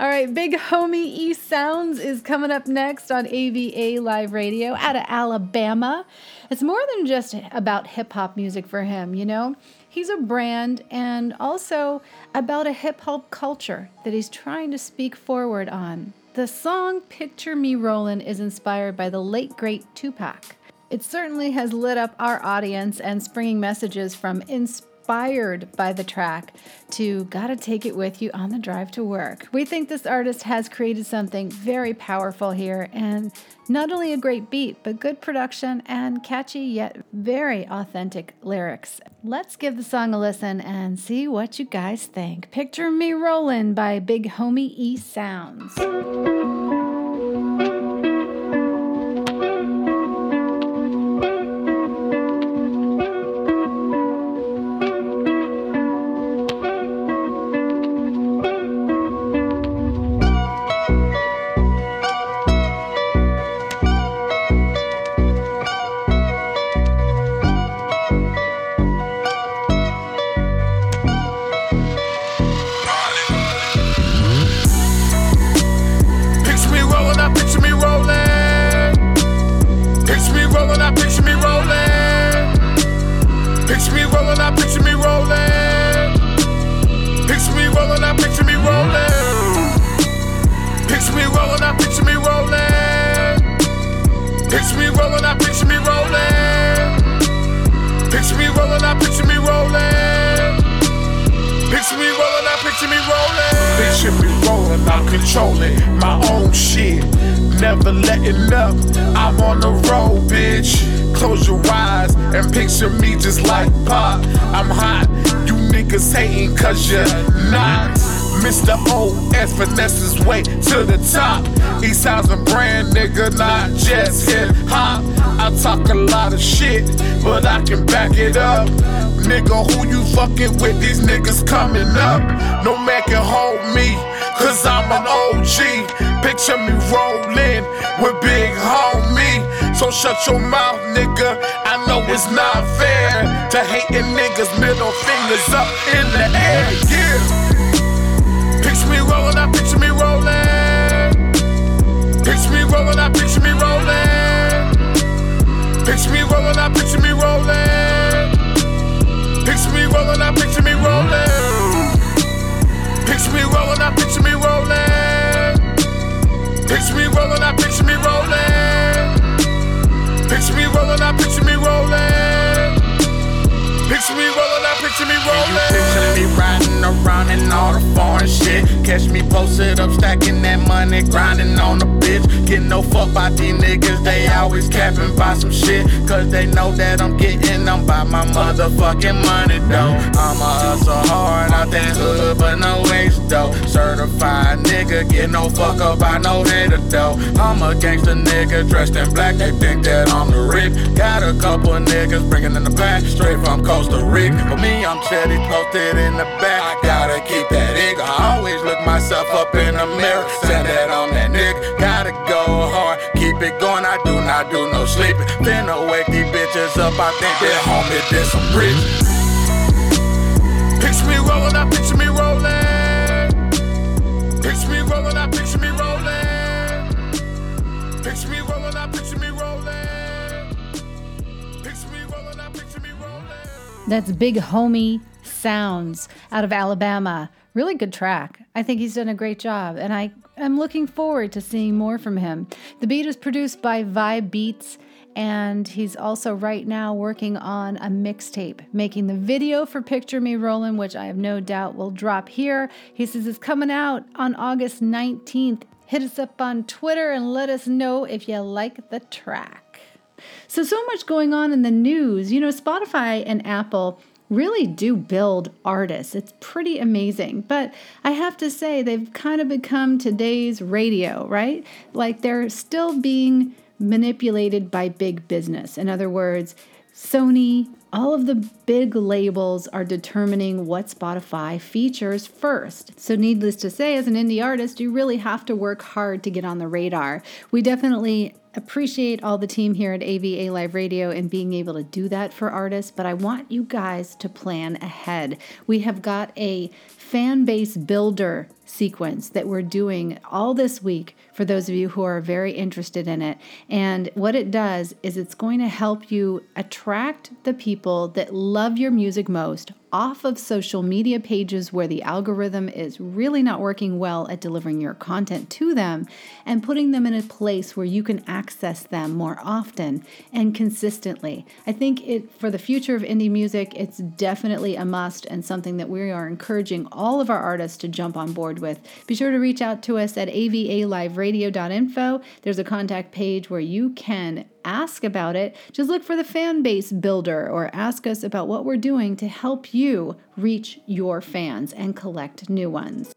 right, 0.00 0.32
Big 0.34 0.52
Homie 0.52 1.06
E 1.06 1.32
Sounds 1.32 1.98
is 1.98 2.20
coming 2.20 2.50
up 2.50 2.66
next 2.66 3.10
on 3.10 3.26
AVA 3.26 4.02
Live 4.02 4.34
Radio 4.34 4.74
out 4.74 4.94
of 4.94 5.04
Alabama. 5.08 6.04
It's 6.50 6.62
more 6.62 6.80
than 6.94 7.06
just 7.06 7.34
about 7.52 7.86
hip 7.86 8.12
hop 8.12 8.36
music 8.36 8.66
for 8.66 8.82
him, 8.82 9.14
you 9.14 9.24
know? 9.24 9.56
He's 9.88 10.10
a 10.10 10.18
brand 10.18 10.84
and 10.90 11.34
also 11.40 12.02
about 12.34 12.66
a 12.66 12.72
hip 12.72 13.00
hop 13.00 13.30
culture 13.30 13.88
that 14.04 14.12
he's 14.12 14.28
trying 14.28 14.70
to 14.72 14.78
speak 14.78 15.16
forward 15.16 15.70
on. 15.70 16.12
The 16.34 16.46
song 16.46 17.00
Picture 17.00 17.56
Me 17.56 17.76
Rollin' 17.76 18.20
is 18.20 18.40
inspired 18.40 18.94
by 18.94 19.08
the 19.08 19.22
late 19.22 19.56
great 19.56 19.86
Tupac. 19.94 20.56
It 20.90 21.02
certainly 21.02 21.52
has 21.52 21.72
lit 21.72 21.96
up 21.96 22.14
our 22.18 22.44
audience 22.44 23.00
and 23.00 23.22
springing 23.22 23.58
messages 23.58 24.14
from 24.14 24.42
inspiration 24.42 24.91
inspired 25.02 25.68
by 25.76 25.92
the 25.92 26.04
track 26.04 26.54
to 26.88 27.24
Gotta 27.24 27.56
Take 27.56 27.84
It 27.84 27.96
With 27.96 28.22
You 28.22 28.30
on 28.32 28.50
the 28.50 28.58
Drive 28.58 28.92
to 28.92 29.02
Work. 29.02 29.48
We 29.50 29.64
think 29.64 29.88
this 29.88 30.06
artist 30.06 30.44
has 30.44 30.68
created 30.68 31.06
something 31.06 31.50
very 31.50 31.92
powerful 31.92 32.52
here 32.52 32.88
and 32.92 33.32
not 33.68 33.90
only 33.90 34.12
a 34.12 34.16
great 34.16 34.48
beat, 34.48 34.76
but 34.84 35.00
good 35.00 35.20
production 35.20 35.82
and 35.86 36.22
catchy 36.22 36.60
yet 36.60 37.04
very 37.12 37.66
authentic 37.66 38.34
lyrics. 38.42 39.00
Let's 39.24 39.56
give 39.56 39.76
the 39.76 39.82
song 39.82 40.14
a 40.14 40.20
listen 40.20 40.60
and 40.60 41.00
see 41.00 41.26
what 41.26 41.58
you 41.58 41.64
guys 41.64 42.06
think. 42.06 42.52
Picture 42.52 42.88
Me 42.88 43.12
Rollin' 43.12 43.74
by 43.74 43.98
Big 43.98 44.30
Homie 44.30 44.72
E 44.76 44.96
Sounds. 44.96 46.41
But 127.32 127.46
I 127.46 127.62
can 127.62 127.86
back 127.86 128.12
it 128.18 128.36
up. 128.36 128.68
nigga, 129.24 129.56
who 129.72 129.88
you 129.88 130.04
fucking 130.12 130.60
with? 130.60 130.78
These 130.84 131.00
niggas 131.00 131.46
coming 131.46 131.88
up. 131.96 132.20
No 132.62 132.76
man 132.76 133.02
can 133.08 133.24
hold 133.24 133.64
me, 133.72 133.96
cause 134.36 134.60
I'm 134.66 134.92
an 134.92 135.04
OG. 135.08 135.56
Picture 136.20 136.60
me 136.60 136.76
rolling 136.92 137.64
with 138.02 138.16
big 138.20 138.52
homie. 138.68 139.40
So 139.74 139.90
shut 139.90 140.18
your 140.26 140.40
mouth, 140.40 140.78
nigga. 140.92 141.40
I 141.64 141.80
know 141.86 142.04
it's 142.12 142.28
not 142.30 142.60
fair 142.76 143.24
to 143.48 143.58
hating 143.64 144.12
niggas. 144.12 144.52
Middle 144.60 144.92
fingers 145.08 145.48
up 145.56 145.70
in 145.96 146.04
the 146.12 146.26
air, 146.36 146.68
yeah. 146.92 147.16
Picture 148.60 148.90
me 148.92 149.00
rolling, 149.08 149.38
I 149.40 149.48
picture 149.56 149.80
me 149.80 149.88
rolling. 149.88 151.32
Picture 152.26 152.52
me 152.52 152.62
rolling, 152.68 152.98
I 152.98 153.08
picture 153.08 153.40
me 153.40 153.52
rolling. 153.56 154.32
Picture 155.84 156.10
me 156.10 156.22
rolling, 156.22 156.56
I 156.56 156.70
picture 156.72 157.00
me 157.00 157.11
rolling. 157.32 158.28
Picture 159.44 159.72
me 159.72 159.84
rolling, 159.84 160.20
I 160.20 160.30
picture 160.36 160.62
me 160.62 160.72
rolling. 160.72 161.96
Picture 163.08 163.32
me 163.32 163.42
rolling, 163.54 163.80
I 163.80 163.90
picture 163.96 164.22
me 164.22 164.32
rolling. 164.44 165.56
Picture 166.68 166.96
me 166.96 167.04
rolling, 167.16 167.42
I 167.42 167.52
picture 167.56 167.84
me 167.84 167.94
rolling. 168.06 169.08
Picture 170.28 170.56
me 170.56 170.64
rolling, 170.74 171.02
I 171.02 171.12
picture 171.16 171.44
me 171.44 171.54
rolling. 171.54 172.80
Picture 173.88 174.16
me 174.16 174.26
rolling, 174.38 174.61
picture 174.82 175.06
me 175.06 175.14
rolling. 175.24 175.68
Picture 175.70 176.10
me 176.18 176.24
riding 176.34 176.82
around 176.82 177.30
in 177.30 177.50
all 177.52 177.72
the 177.72 177.80
foreign 177.94 178.26
shit. 178.26 178.66
Catch 178.84 179.08
me 179.08 179.22
posted 179.22 179.78
up, 179.78 179.90
stacking 179.92 180.42
that 180.42 180.58
money, 180.66 181.02
grinding 181.02 181.58
on 181.58 181.78
the 181.78 181.86
bitch. 181.86 182.24
Getting 182.46 182.68
no 182.68 182.82
fuck 182.82 183.14
by 183.14 183.30
these 183.30 183.54
niggas, 183.54 184.02
they 184.04 184.26
always 184.26 184.68
capping 184.68 185.14
by 185.16 185.34
some 185.34 185.52
shit. 185.52 185.86
Cause 186.08 186.28
they 186.30 186.46
know 186.46 186.72
that 186.72 187.00
I'm 187.00 187.16
getting 187.16 187.64
them 187.64 187.86
by 187.86 188.02
my 188.02 188.26
motherfucking 188.26 189.24
money, 189.24 189.58
though. 189.70 189.94
I'ma 190.18 190.50
hustle 190.64 190.94
hard 191.10 191.52
out 191.52 191.70
that 191.70 191.96
hood, 191.96 192.38
but 192.38 192.56
no 192.56 192.82
waste, 192.90 193.28
though. 193.28 193.41
Certified 193.72 194.58
nigga, 194.68 195.08
get 195.08 195.30
no 195.30 195.48
fuck 195.48 195.80
up 195.80 195.98
by 195.98 196.18
no 196.18 196.44
hater, 196.44 196.76
though. 196.76 197.16
I'm 197.40 197.62
a 197.62 197.74
gangster 197.74 198.12
nigga 198.12 198.68
dressed 198.68 198.96
in 198.96 199.08
black, 199.14 199.36
they 199.36 199.50
think 199.50 199.84
that 199.84 200.12
I'm 200.12 200.30
the 200.30 200.44
Rick. 200.44 200.94
Got 200.94 201.22
a 201.22 201.32
couple 201.40 201.72
niggas 201.72 202.28
bringing 202.28 202.54
in 202.54 202.64
the 202.64 202.76
back, 202.76 203.02
straight 203.04 203.40
from 203.40 203.64
Costa 203.64 204.04
Rica. 204.04 204.36
For 204.50 204.60
me, 204.60 204.84
I'm 204.84 205.02
steady 205.04 205.40
posted 205.48 205.96
in 205.96 206.20
the 206.20 206.28
back. 206.36 206.60
I 206.60 206.76
gotta 206.84 207.20
keep 207.24 207.48
that 207.48 207.72
nigga. 207.72 208.04
I 208.04 208.36
always 208.36 208.60
look 208.60 208.78
myself 208.84 209.26
up 209.32 209.54
in 209.54 209.74
the 209.74 209.86
mirror, 209.96 210.28
saying 210.44 210.68
that 210.68 210.92
I'm 210.92 211.08
that 211.16 211.32
nigga. 211.32 211.80
Gotta 211.80 212.12
go 212.28 212.68
hard, 212.68 213.00
keep 213.16 213.40
it 213.40 213.58
going. 213.58 213.86
I 213.86 213.96
do 214.04 214.20
not 214.20 214.50
do 214.52 214.70
no 214.70 214.84
sleeping. 214.84 215.24
Finna 215.40 215.80
wake 215.88 216.06
these 216.12 216.28
bitches 216.28 216.76
up. 216.76 216.92
I 217.00 217.08
think 217.16 217.36
that 217.40 217.56
homie 217.64 218.04
did 218.12 218.26
some 218.28 218.46
bricks. 218.52 218.84
Picture 220.76 221.08
me 221.08 221.16
rolling, 221.24 221.56
I 221.56 221.64
picture 221.72 221.96
me 221.96 222.06
rolling. 222.12 222.61
Picture 224.42 224.68
me 224.68 224.80
rolling, 224.80 225.16
I 225.16 225.28
picture 225.28 225.58
me 225.58 225.68
rolling. 225.68 226.92
Picture 228.02 228.28
me 228.28 228.40
rolling, 228.40 228.76
I 228.76 228.88
picture 228.92 229.18
me 229.18 229.28
rolling. 229.28 230.56
Picture 231.62 231.88
me 231.88 232.02
rolling, 232.12 232.40
I 232.40 232.50
picture 232.52 232.80
me 232.80 232.90
rolling. 233.00 233.88
That's 233.88 234.10
Big 234.10 234.34
Homie 234.36 235.00
Sounds 235.22 236.08
out 236.32 236.42
of 236.42 236.52
Alabama. 236.52 237.30
Really 237.54 237.76
good 237.76 237.92
track. 237.92 238.40
I 238.56 238.64
think 238.64 238.80
he's 238.80 238.96
done 238.96 239.08
a 239.08 239.14
great 239.14 239.38
job, 239.38 239.76
and 239.76 239.92
I 239.92 240.10
am 240.36 240.58
looking 240.58 240.88
forward 240.88 241.30
to 241.32 241.40
seeing 241.40 241.76
more 241.76 241.98
from 241.98 242.16
him. 242.16 242.48
The 242.80 242.88
beat 242.88 243.06
is 243.06 243.16
produced 243.16 243.62
by 243.62 243.84
Vibe 243.84 244.32
Beats, 244.32 244.76
and 245.14 245.68
he's 245.68 245.96
also 245.96 246.34
right 246.34 246.66
now 246.66 246.94
working 246.94 247.36
on 247.36 247.76
a 247.78 247.88
mixtape, 247.88 248.60
making 248.72 249.06
the 249.06 249.14
video 249.14 249.66
for 249.66 249.82
Picture 249.82 250.20
Me 250.20 250.36
Rollin', 250.36 250.76
which 250.76 250.96
I 250.96 251.06
have 251.06 251.16
no 251.16 251.40
doubt 251.40 251.74
will 251.74 251.90
drop 251.90 252.28
here. 252.28 252.70
He 252.92 253.06
says 253.06 253.26
it's 253.26 253.38
coming 253.38 253.70
out 253.70 254.04
on 254.16 254.34
August 254.34 254.82
19th. 254.82 255.62
Hit 255.86 256.02
us 256.02 256.18
up 256.18 256.40
on 256.40 256.64
Twitter 256.64 257.10
and 257.10 257.32
let 257.32 257.50
us 257.50 257.66
know 257.66 258.04
if 258.04 258.28
you 258.28 258.38
like 258.38 258.90
the 258.90 259.00
track. 259.00 259.80
So, 260.46 260.62
so 260.62 260.82
much 260.86 261.06
going 261.06 261.34
on 261.34 261.52
in 261.52 261.62
the 261.62 261.70
news. 261.70 262.32
You 262.32 262.40
know, 262.40 262.48
Spotify 262.48 263.22
and 263.26 263.46
Apple 263.46 264.00
really 264.30 264.66
do 264.66 264.96
build 264.96 265.50
artists. 265.64 266.14
It's 266.14 266.32
pretty 266.40 266.78
amazing. 266.78 267.42
But 267.42 267.74
I 268.02 268.12
have 268.12 268.36
to 268.38 268.50
say, 268.50 268.82
they've 268.82 269.12
kind 269.12 269.40
of 269.40 269.48
become 269.48 269.98
today's 269.98 270.62
radio, 270.62 271.26
right? 271.26 271.66
Like 271.92 272.22
they're 272.22 272.48
still 272.48 272.98
being 272.98 273.54
manipulated 273.82 274.70
by 274.70 274.88
big 274.88 275.28
business. 275.28 275.76
In 275.76 275.88
other 275.88 276.08
words, 276.08 276.54
Sony, 276.94 277.68
all 277.92 278.14
of 278.14 278.26
the 278.26 278.34
big 278.66 278.94
labels 278.94 279.66
are 279.68 279.84
determining 279.84 280.66
what 280.66 280.86
Spotify 280.86 281.60
features 281.60 282.26
first. 282.26 282.98
So, 282.98 283.16
needless 283.16 283.56
to 283.56 283.70
say, 283.70 283.96
as 283.96 284.06
an 284.06 284.14
indie 284.14 284.42
artist, 284.42 284.80
you 284.80 284.90
really 284.90 285.18
have 285.18 285.44
to 285.46 285.56
work 285.56 285.82
hard 285.82 286.22
to 286.24 286.30
get 286.30 286.44
on 286.44 286.58
the 286.58 286.68
radar. 286.68 287.22
We 287.50 287.60
definitely 287.62 288.34
appreciate 288.54 289.22
all 289.22 289.38
the 289.38 289.46
team 289.46 289.74
here 289.74 289.92
at 289.92 290.02
AVA 290.02 290.52
Live 290.52 290.74
Radio 290.74 291.10
and 291.10 291.30
being 291.30 291.52
able 291.54 291.74
to 291.74 291.82
do 291.82 292.08
that 292.08 292.32
for 292.32 292.50
artists, 292.50 292.90
but 292.90 293.06
I 293.06 293.14
want 293.14 293.50
you 293.50 293.64
guys 293.64 294.14
to 294.16 294.28
plan 294.28 294.76
ahead. 294.76 295.38
We 295.66 295.80
have 295.80 296.02
got 296.02 296.32
a 296.36 296.68
fan 296.86 297.44
base 297.44 297.76
builder 297.76 298.48
sequence 298.72 299.28
that 299.28 299.46
we're 299.46 299.62
doing 299.62 300.18
all 300.30 300.54
this 300.54 300.82
week 300.82 301.14
for 301.34 301.44
those 301.44 301.68
of 301.68 301.74
you 301.74 301.90
who 301.90 302.02
are 302.02 302.20
very 302.20 302.52
interested 302.52 303.06
in 303.06 303.20
it. 303.20 303.36
And 303.68 304.08
what 304.14 304.34
it 304.34 304.50
does 304.50 304.94
is 305.02 305.16
it's 305.16 305.34
going 305.34 305.58
to 305.60 305.68
help 305.68 306.10
you 306.10 306.44
attract 306.56 307.30
the 307.44 307.52
people 307.52 308.08
that 308.08 308.34
love 308.34 308.78
your 308.78 308.90
music 308.90 309.28
most 309.28 309.72
off 309.92 310.24
of 310.24 310.38
social 310.38 310.82
media 310.82 311.20
pages 311.20 311.70
where 311.72 311.86
the 311.86 312.02
algorithm 312.02 312.68
is 312.68 312.98
really 312.98 313.42
not 313.42 313.60
working 313.60 313.98
well 313.98 314.26
at 314.30 314.40
delivering 314.40 314.80
your 314.80 314.94
content 314.94 315.50
to 315.50 315.74
them 315.74 316.06
and 316.46 316.62
putting 316.62 316.92
them 316.92 317.04
in 317.04 317.12
a 317.12 317.22
place 317.22 317.76
where 317.76 317.84
you 317.84 318.02
can 318.02 318.24
access 318.26 318.82
them 318.84 319.12
more 319.12 319.38
often 319.44 320.02
and 320.32 320.54
consistently. 320.54 321.44
I 321.66 321.72
think 321.72 322.06
it 322.08 322.32
for 322.40 322.50
the 322.50 322.58
future 322.58 322.96
of 322.96 323.02
indie 323.02 323.30
music, 323.30 323.72
it's 323.76 323.98
definitely 323.98 324.76
a 324.76 324.84
must 324.84 325.26
and 325.26 325.44
something 325.44 325.76
that 325.76 325.90
we 325.90 326.10
are 326.10 326.26
encouraging 326.26 326.88
all 326.90 327.20
of 327.20 327.28
our 327.28 327.40
artists 327.40 327.76
to 327.78 327.88
jump 327.88 328.16
on 328.16 328.32
board 328.32 328.60
with. 328.62 328.80
Be 329.06 329.14
sure 329.14 329.30
to 329.30 329.38
reach 329.38 329.60
out 329.60 329.82
to 329.82 329.98
us 329.98 330.16
at 330.16 330.28
avaliveradio.info. 330.28 332.22
There's 332.40 332.58
a 332.58 332.64
contact 332.64 333.12
page 333.12 333.50
where 333.50 333.60
you 333.60 333.90
can 333.90 334.46
ask 334.64 335.04
about 335.04 335.36
it, 335.36 335.56
just 335.72 335.90
look 335.90 336.02
for 336.02 336.16
the 336.16 336.24
fan 336.24 336.62
base 336.62 336.92
builder 336.92 337.50
or 337.50 337.68
ask 337.74 338.06
us 338.06 338.22
about 338.22 338.48
what 338.48 338.64
we're 338.64 338.76
doing 338.76 339.16
to 339.16 339.28
help 339.28 339.74
you 339.74 340.16
reach 340.36 340.80
your 340.86 341.20
fans 341.20 341.72
and 341.72 341.96
collect 341.96 342.48
new 342.48 342.70
ones. 342.70 343.12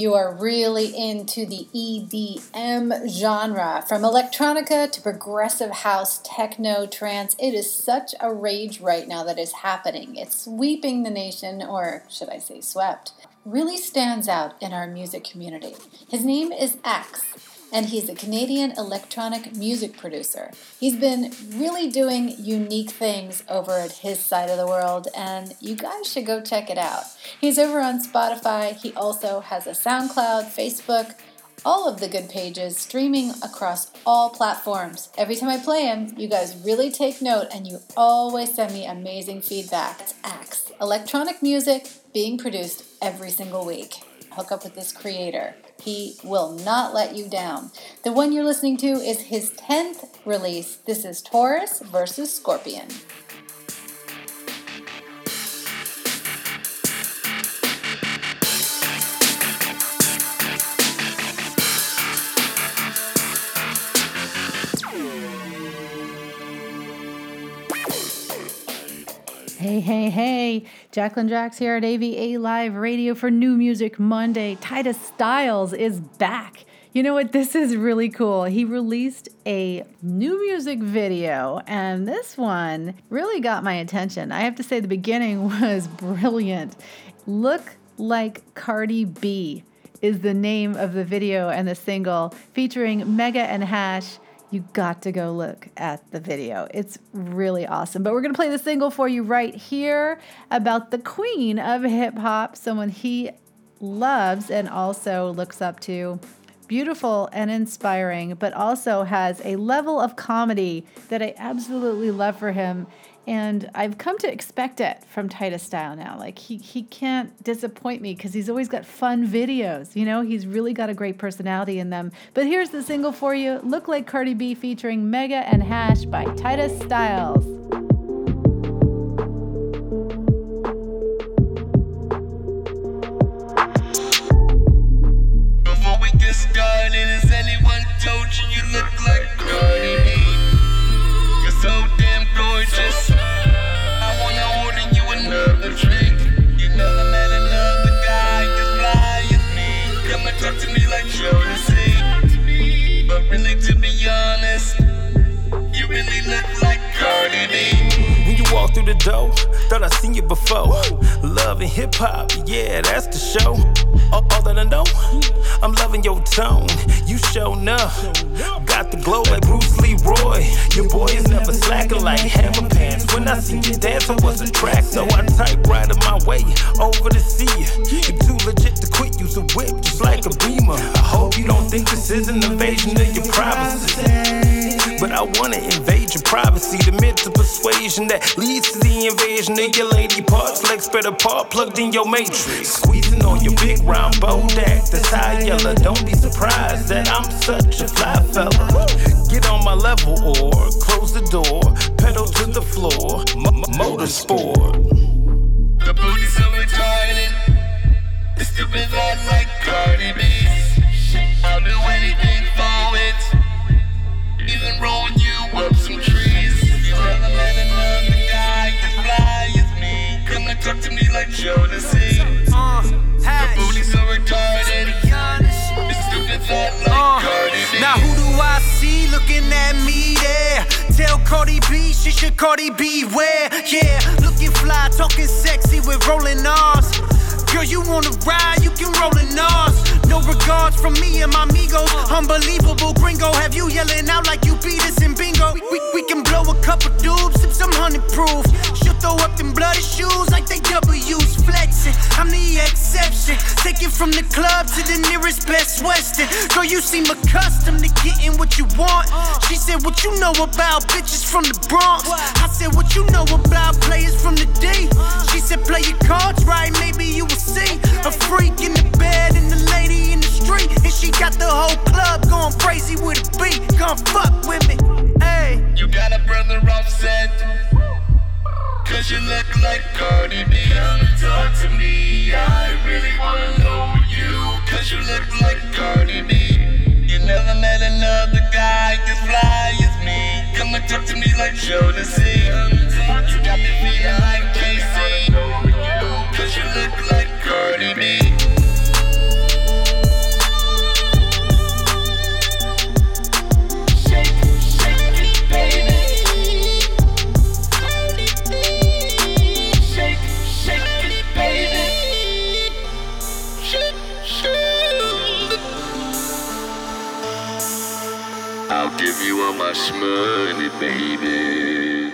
You 0.00 0.14
are 0.14 0.34
really 0.34 0.96
into 0.96 1.44
the 1.44 1.68
EDM 1.74 3.08
genre, 3.08 3.84
from 3.86 4.02
electronica 4.02 4.90
to 4.90 5.02
progressive 5.02 5.70
house, 5.70 6.20
techno, 6.24 6.86
trance, 6.86 7.36
it 7.38 7.52
is 7.52 7.72
such 7.72 8.14
a 8.20 8.32
rage 8.32 8.80
right 8.80 9.06
now 9.06 9.22
that 9.24 9.38
is 9.38 9.52
happening. 9.52 10.16
It's 10.16 10.44
sweeping 10.44 11.02
the 11.02 11.10
nation, 11.10 11.62
or 11.62 12.04
should 12.08 12.30
I 12.30 12.38
say 12.38 12.60
swept. 12.60 13.12
Really 13.44 13.76
stands 13.76 14.28
out 14.28 14.54
in 14.62 14.72
our 14.72 14.86
music 14.86 15.24
community. 15.24 15.74
His 16.08 16.24
name 16.24 16.50
is 16.52 16.78
X 16.84 17.49
and 17.72 17.86
he's 17.86 18.08
a 18.08 18.14
Canadian 18.14 18.72
electronic 18.72 19.54
music 19.54 19.96
producer. 19.96 20.50
He's 20.78 20.96
been 20.96 21.32
really 21.54 21.88
doing 21.90 22.34
unique 22.38 22.90
things 22.90 23.44
over 23.48 23.72
at 23.72 23.92
his 23.92 24.18
side 24.18 24.50
of 24.50 24.58
the 24.58 24.66
world, 24.66 25.08
and 25.16 25.54
you 25.60 25.74
guys 25.74 26.10
should 26.10 26.26
go 26.26 26.40
check 26.40 26.70
it 26.70 26.78
out. 26.78 27.04
He's 27.40 27.58
over 27.58 27.80
on 27.80 28.02
Spotify, 28.02 28.76
he 28.76 28.92
also 28.94 29.40
has 29.40 29.66
a 29.66 29.70
SoundCloud, 29.70 30.46
Facebook, 30.46 31.14
all 31.64 31.88
of 31.88 32.00
the 32.00 32.08
good 32.08 32.28
pages 32.28 32.76
streaming 32.76 33.30
across 33.42 33.90
all 34.06 34.30
platforms. 34.30 35.10
Every 35.18 35.36
time 35.36 35.50
I 35.50 35.58
play 35.58 35.86
him, 35.86 36.14
you 36.16 36.28
guys 36.28 36.56
really 36.64 36.90
take 36.90 37.20
note 37.20 37.48
and 37.52 37.66
you 37.66 37.78
always 37.96 38.54
send 38.54 38.72
me 38.72 38.86
amazing 38.86 39.42
feedback. 39.42 40.00
It's 40.00 40.14
Axe, 40.24 40.72
electronic 40.80 41.42
music 41.42 41.88
being 42.14 42.38
produced 42.38 42.84
every 43.02 43.30
single 43.30 43.64
week. 43.66 43.96
Hook 44.32 44.52
up 44.52 44.64
with 44.64 44.74
this 44.74 44.92
creator. 44.92 45.54
He 45.82 46.16
will 46.22 46.52
not 46.52 46.94
let 46.94 47.16
you 47.16 47.28
down. 47.28 47.70
The 48.04 48.12
one 48.12 48.32
you're 48.32 48.44
listening 48.44 48.76
to 48.78 48.86
is 48.86 49.20
his 49.22 49.50
10th 49.52 50.08
release. 50.24 50.76
This 50.76 51.04
is 51.04 51.22
Taurus 51.22 51.80
versus 51.80 52.32
Scorpion. 52.32 52.88
Hey, 69.80 70.10
hey. 70.10 70.64
Jacqueline 70.92 71.28
Jax 71.28 71.56
here 71.56 71.76
at 71.76 71.84
AVA 71.84 72.38
Live 72.38 72.74
Radio 72.74 73.14
for 73.14 73.30
New 73.30 73.56
Music 73.56 73.98
Monday. 73.98 74.56
Titus 74.56 75.00
Styles 75.00 75.72
is 75.72 76.00
back. 76.00 76.66
You 76.92 77.02
know 77.02 77.14
what? 77.14 77.32
This 77.32 77.54
is 77.54 77.76
really 77.76 78.10
cool. 78.10 78.44
He 78.44 78.66
released 78.66 79.30
a 79.46 79.86
new 80.02 80.38
music 80.46 80.80
video, 80.80 81.62
and 81.66 82.06
this 82.06 82.36
one 82.36 82.94
really 83.08 83.40
got 83.40 83.64
my 83.64 83.72
attention. 83.72 84.32
I 84.32 84.40
have 84.40 84.54
to 84.56 84.62
say, 84.62 84.80
the 84.80 84.88
beginning 84.88 85.44
was 85.60 85.88
brilliant. 85.88 86.76
Look 87.26 87.76
like 87.96 88.54
Cardi 88.54 89.06
B 89.06 89.64
is 90.02 90.20
the 90.20 90.34
name 90.34 90.76
of 90.76 90.92
the 90.92 91.04
video 91.04 91.48
and 91.48 91.66
the 91.66 91.74
single 91.74 92.34
featuring 92.52 93.16
Mega 93.16 93.40
and 93.40 93.64
Hash 93.64 94.18
you 94.50 94.64
got 94.72 95.02
to 95.02 95.12
go 95.12 95.32
look 95.32 95.68
at 95.76 96.10
the 96.10 96.20
video. 96.20 96.66
It's 96.72 96.98
really 97.12 97.66
awesome. 97.66 98.02
But 98.02 98.12
we're 98.12 98.20
going 98.20 98.34
to 98.34 98.38
play 98.38 98.50
the 98.50 98.58
single 98.58 98.90
for 98.90 99.08
you 99.08 99.22
right 99.22 99.54
here 99.54 100.20
about 100.50 100.90
the 100.90 100.98
queen 100.98 101.58
of 101.58 101.82
hip 101.82 102.16
hop, 102.16 102.56
someone 102.56 102.88
he 102.88 103.30
loves 103.80 104.50
and 104.50 104.68
also 104.68 105.32
looks 105.32 105.62
up 105.62 105.80
to. 105.80 106.18
Beautiful 106.66 107.28
and 107.32 107.50
inspiring, 107.50 108.34
but 108.34 108.52
also 108.52 109.02
has 109.02 109.40
a 109.44 109.56
level 109.56 110.00
of 110.00 110.14
comedy 110.14 110.86
that 111.08 111.20
I 111.22 111.34
absolutely 111.36 112.12
love 112.12 112.38
for 112.38 112.52
him. 112.52 112.86
And 113.26 113.70
I've 113.74 113.98
come 113.98 114.18
to 114.18 114.32
expect 114.32 114.80
it 114.80 115.04
from 115.04 115.28
Titus 115.28 115.62
Style 115.62 115.94
now. 115.94 116.16
Like 116.18 116.38
he 116.38 116.56
he 116.56 116.82
can't 116.84 117.42
disappoint 117.44 118.02
me 118.02 118.14
because 118.14 118.32
he's 118.32 118.48
always 118.48 118.68
got 118.68 118.84
fun 118.84 119.28
videos. 119.28 119.94
You 119.94 120.04
know, 120.04 120.22
he's 120.22 120.46
really 120.46 120.72
got 120.72 120.90
a 120.90 120.94
great 120.94 121.18
personality 121.18 121.78
in 121.78 121.90
them. 121.90 122.12
But 122.34 122.46
here's 122.46 122.70
the 122.70 122.82
single 122.82 123.12
for 123.12 123.34
you: 123.34 123.60
"Look 123.62 123.88
Like 123.88 124.06
Cardi 124.06 124.34
B" 124.34 124.54
featuring 124.54 125.10
Mega 125.10 125.36
and 125.36 125.62
Hash 125.62 126.06
by 126.06 126.24
Titus 126.34 126.76
Styles. 126.80 127.44
Before 135.62 135.98
we 136.02 136.10
get 136.18 136.34
started, 136.34 137.19
the 158.90 159.10
door, 159.10 159.30
thought 159.68 159.82
I 159.84 159.88
seen 159.88 160.14
you 160.14 160.22
before. 160.22 160.74
Love 161.22 161.60
and 161.60 161.70
hip 161.70 161.94
hop, 161.94 162.32
yeah, 162.46 162.80
that's 162.80 163.06
the 163.06 163.18
show. 163.18 163.54
All, 164.12 164.26
all 164.32 164.42
that 164.42 164.58
I 164.58 164.64
know, 164.64 164.84
I'm 165.62 165.72
loving 165.74 166.02
your 166.02 166.20
tone. 166.22 166.66
You 167.06 167.18
show 167.18 167.54
enough, 167.54 167.94
got 168.66 168.90
the 168.90 169.00
glow 169.04 169.22
like 169.30 169.42
Bruce 169.42 169.78
Leroy. 169.78 170.42
Your 170.74 170.88
boy 170.88 171.06
is 171.06 171.28
never 171.28 171.52
slacking 171.52 172.02
like 172.02 172.20
hammer 172.20 172.68
pants. 172.68 173.12
When 173.14 173.28
I 173.28 173.38
seen 173.38 173.62
you 173.62 173.74
dance, 173.74 174.10
I 174.10 174.14
was 174.24 174.40
attracted. 174.40 174.92
So 174.92 175.04
I 175.04 175.22
type 175.38 175.64
right 175.68 175.88
in 175.88 175.98
my 175.98 176.18
way 176.26 176.42
over 176.80 177.10
to 177.10 177.20
see 177.20 177.50
you. 177.60 177.70
You're 177.86 178.18
too 178.18 178.38
legit 178.44 178.74
to 178.76 178.90
quit, 178.90 179.20
use 179.20 179.36
a 179.36 179.42
whip 179.54 179.70
just 179.82 180.00
like 180.00 180.26
a 180.26 180.30
beamer. 180.42 180.74
I 180.74 181.04
hope 181.04 181.38
you 181.38 181.46
don't 181.46 181.68
think 181.70 181.88
this 181.88 182.10
is 182.10 182.28
an 182.28 182.42
invasion 182.42 183.00
of 183.00 183.14
your 183.14 183.26
privacy. 183.26 184.49
But 185.00 185.12
I 185.12 185.22
wanna 185.22 185.56
invade 185.56 186.12
your 186.12 186.22
privacy. 186.24 186.76
The 186.76 186.92
mental 187.00 187.32
persuasion 187.32 188.06
that 188.08 188.36
leads 188.36 188.72
to 188.72 188.78
the 188.80 189.06
invasion 189.06 189.54
of 189.58 189.74
your 189.74 189.88
lady 189.88 190.20
parts. 190.20 190.62
Legs 190.68 190.84
spread 190.84 191.06
apart, 191.06 191.48
plugged 191.48 191.78
in 191.78 191.90
your 191.90 192.04
matrix. 192.04 192.68
Squeezing 192.68 193.24
on 193.24 193.42
your 193.42 193.54
big 193.54 193.80
round 193.82 194.16
bodak. 194.16 194.90
That's 194.90 195.08
high 195.08 195.40
yellow. 195.40 195.72
Don't 195.72 196.04
be 196.04 196.12
surprised 196.12 196.88
that 196.88 197.08
I'm 197.08 197.24
such 197.40 197.80
a 197.80 197.88
fly 197.88 198.20
fella. 198.28 198.86
Get 199.30 199.48
on 199.48 199.64
my 199.64 199.72
level 199.72 200.20
or 200.20 200.68
close 200.84 201.14
the 201.14 201.24
door. 201.32 201.62
Pedal 201.96 202.26
to 202.26 202.46
the 202.52 202.60
floor. 202.60 203.24
M- 203.40 203.64
motorsport. 203.80 204.74
The 205.80 205.94
booty's 205.94 206.32
so 206.36 206.44
retarded. 206.52 207.32
It's 208.36 208.50
stupid 208.50 208.86
that 208.92 209.16
like 209.32 209.48
Cardi 209.64 210.12
B. 210.12 210.20
I'll 211.42 211.60
do 211.60 211.78
anything 211.88 212.44
for 212.54 212.96
it. 213.00 213.39
She 232.00 232.10
should 232.10 232.36
Cardi 232.36 232.70
beware. 232.70 233.48
Yeah, 233.66 234.00
looking 234.22 234.50
fly, 234.62 234.88
talking 234.96 235.26
sexy 235.26 235.80
with 235.80 236.06
rolling 236.08 236.44
R's. 236.46 236.88
Girl, 237.52 237.64
you 237.64 237.82
wanna 237.82 238.10
ride, 238.26 238.62
you 238.62 238.70
can 238.70 238.90
roll 239.00 239.16
in 239.18 239.38
ours. 239.38 239.76
No 240.06 240.20
regards 240.22 240.80
from 240.80 240.94
me 240.94 241.22
and 241.22 241.32
my 241.32 241.44
amigos. 241.44 241.92
Unbelievable 242.10 242.94
gringo, 242.94 243.32
have 243.32 243.54
you 243.54 243.68
yelling 243.68 244.08
out 244.08 244.26
like 244.26 244.44
you 244.44 244.54
beat 244.64 244.82
us 244.86 245.02
in 245.02 245.14
bingo? 245.14 245.52
We, 245.52 245.60
we, 245.70 245.80
we 245.94 246.02
can 246.04 246.22
blow 246.22 246.42
a 246.42 246.54
couple 246.62 246.90
dubs, 246.98 247.40
sip 247.40 247.52
some 247.52 247.72
honey 247.72 248.00
proof. 248.14 248.44
She'll 248.76 248.89
throw 249.00 249.16
up 249.16 249.36
them 249.36 249.52
bloody 249.52 249.80
shoes 249.80 250.30
like 250.30 250.46
they 250.46 250.60
W's 250.60 251.34
flexing. 251.42 251.96
I'm 252.20 252.28
the 252.28 252.60
exception. 252.60 253.36
Take 253.64 253.82
it 253.82 253.90
from 253.90 254.12
the 254.12 254.22
club 254.28 254.68
to 254.76 254.80
the 254.84 255.00
nearest 255.08 255.48
Best 255.48 255.82
Western. 255.82 256.28
Girl, 256.54 256.64
you 256.64 256.80
seem 256.80 257.04
accustomed 257.08 257.80
to 257.80 257.90
getting 258.04 258.36
what 258.36 258.58
you 258.58 258.66
want. 258.76 259.08
She 259.48 259.56
said, 259.56 259.82
What 259.82 260.04
you 260.04 260.12
know 260.20 260.32
about 260.36 260.84
bitches 260.92 261.24
from 261.24 261.44
the 261.44 261.56
Bronx? 261.68 262.04
I 262.08 262.48
said, 262.52 262.74
What 262.76 262.94
you 262.94 263.04
know 263.06 263.24
about 263.24 263.80
players 263.80 264.20
from 264.20 264.36
the 264.36 264.46
D? 264.60 264.68
She 265.32 265.40
said, 265.40 265.64
Play 265.64 265.80
your 265.88 265.98
cards 266.04 266.44
right, 266.44 266.72
maybe 266.78 267.04
you 267.04 267.24
will 267.24 267.40
see. 267.40 267.80
A 268.04 268.12
freak 268.12 268.60
in 268.60 268.76
the 268.76 268.86
bed 268.98 269.34
and 269.34 269.50
the 269.50 269.60
lady 269.72 270.12
in 270.12 270.20
the 270.20 270.28
street. 270.28 270.70
And 270.84 270.92
she 270.92 271.10
got 271.10 271.32
the 271.34 271.48
whole 271.48 271.76
club 271.88 272.28
going 272.28 272.52
crazy 272.60 272.96
with 273.00 273.18
a 273.18 273.30
beat. 273.40 273.60
Come 273.78 273.96
fuck 274.12 274.32
with 274.44 274.62
me. 274.68 274.76
Hey. 275.20 275.64
You 275.76 275.88
got 275.88 276.12
a 276.12 276.20
brother 276.26 276.60
offset. 276.68 277.79
Cause 278.90 279.08
you 279.08 279.20
look 279.20 279.46
like 279.62 279.82
Cardi 279.94 280.42
B. 280.44 280.56
Come 280.68 281.00
and 281.00 281.16
talk 281.16 281.54
to 281.62 281.68
me. 281.78 282.34
I 282.34 282.74
really 282.84 283.16
wanna 283.18 283.56
know 283.62 283.94
you. 284.10 284.58
Cause 284.66 284.90
you 284.90 284.98
look 284.98 285.40
like 285.40 285.58
Cardi 285.72 286.22
B. 286.22 286.34
You 287.06 287.20
never 287.20 287.54
met 287.60 287.80
another 287.82 288.42
guy 288.52 288.98
as 289.06 289.18
fly 289.20 289.78
as 289.80 289.94
me. 290.04 290.42
Come 290.58 290.74
and 290.74 290.86
talk 290.88 291.04
to 291.06 291.14
me 291.14 291.32
like 291.38 291.54
Jodeci. 291.54 292.46
You 293.30 293.38
got 293.44 293.58
me 293.58 293.70
feeling 293.80 294.20
like 294.26 294.52
Casey. 294.54 295.32
Cause 296.36 296.56
you 296.56 296.64
look 296.74 297.10
like 297.12 297.30
Cardi 297.42 297.94
B. 297.94 298.29
money, 319.92 320.68
baby. 320.80 322.12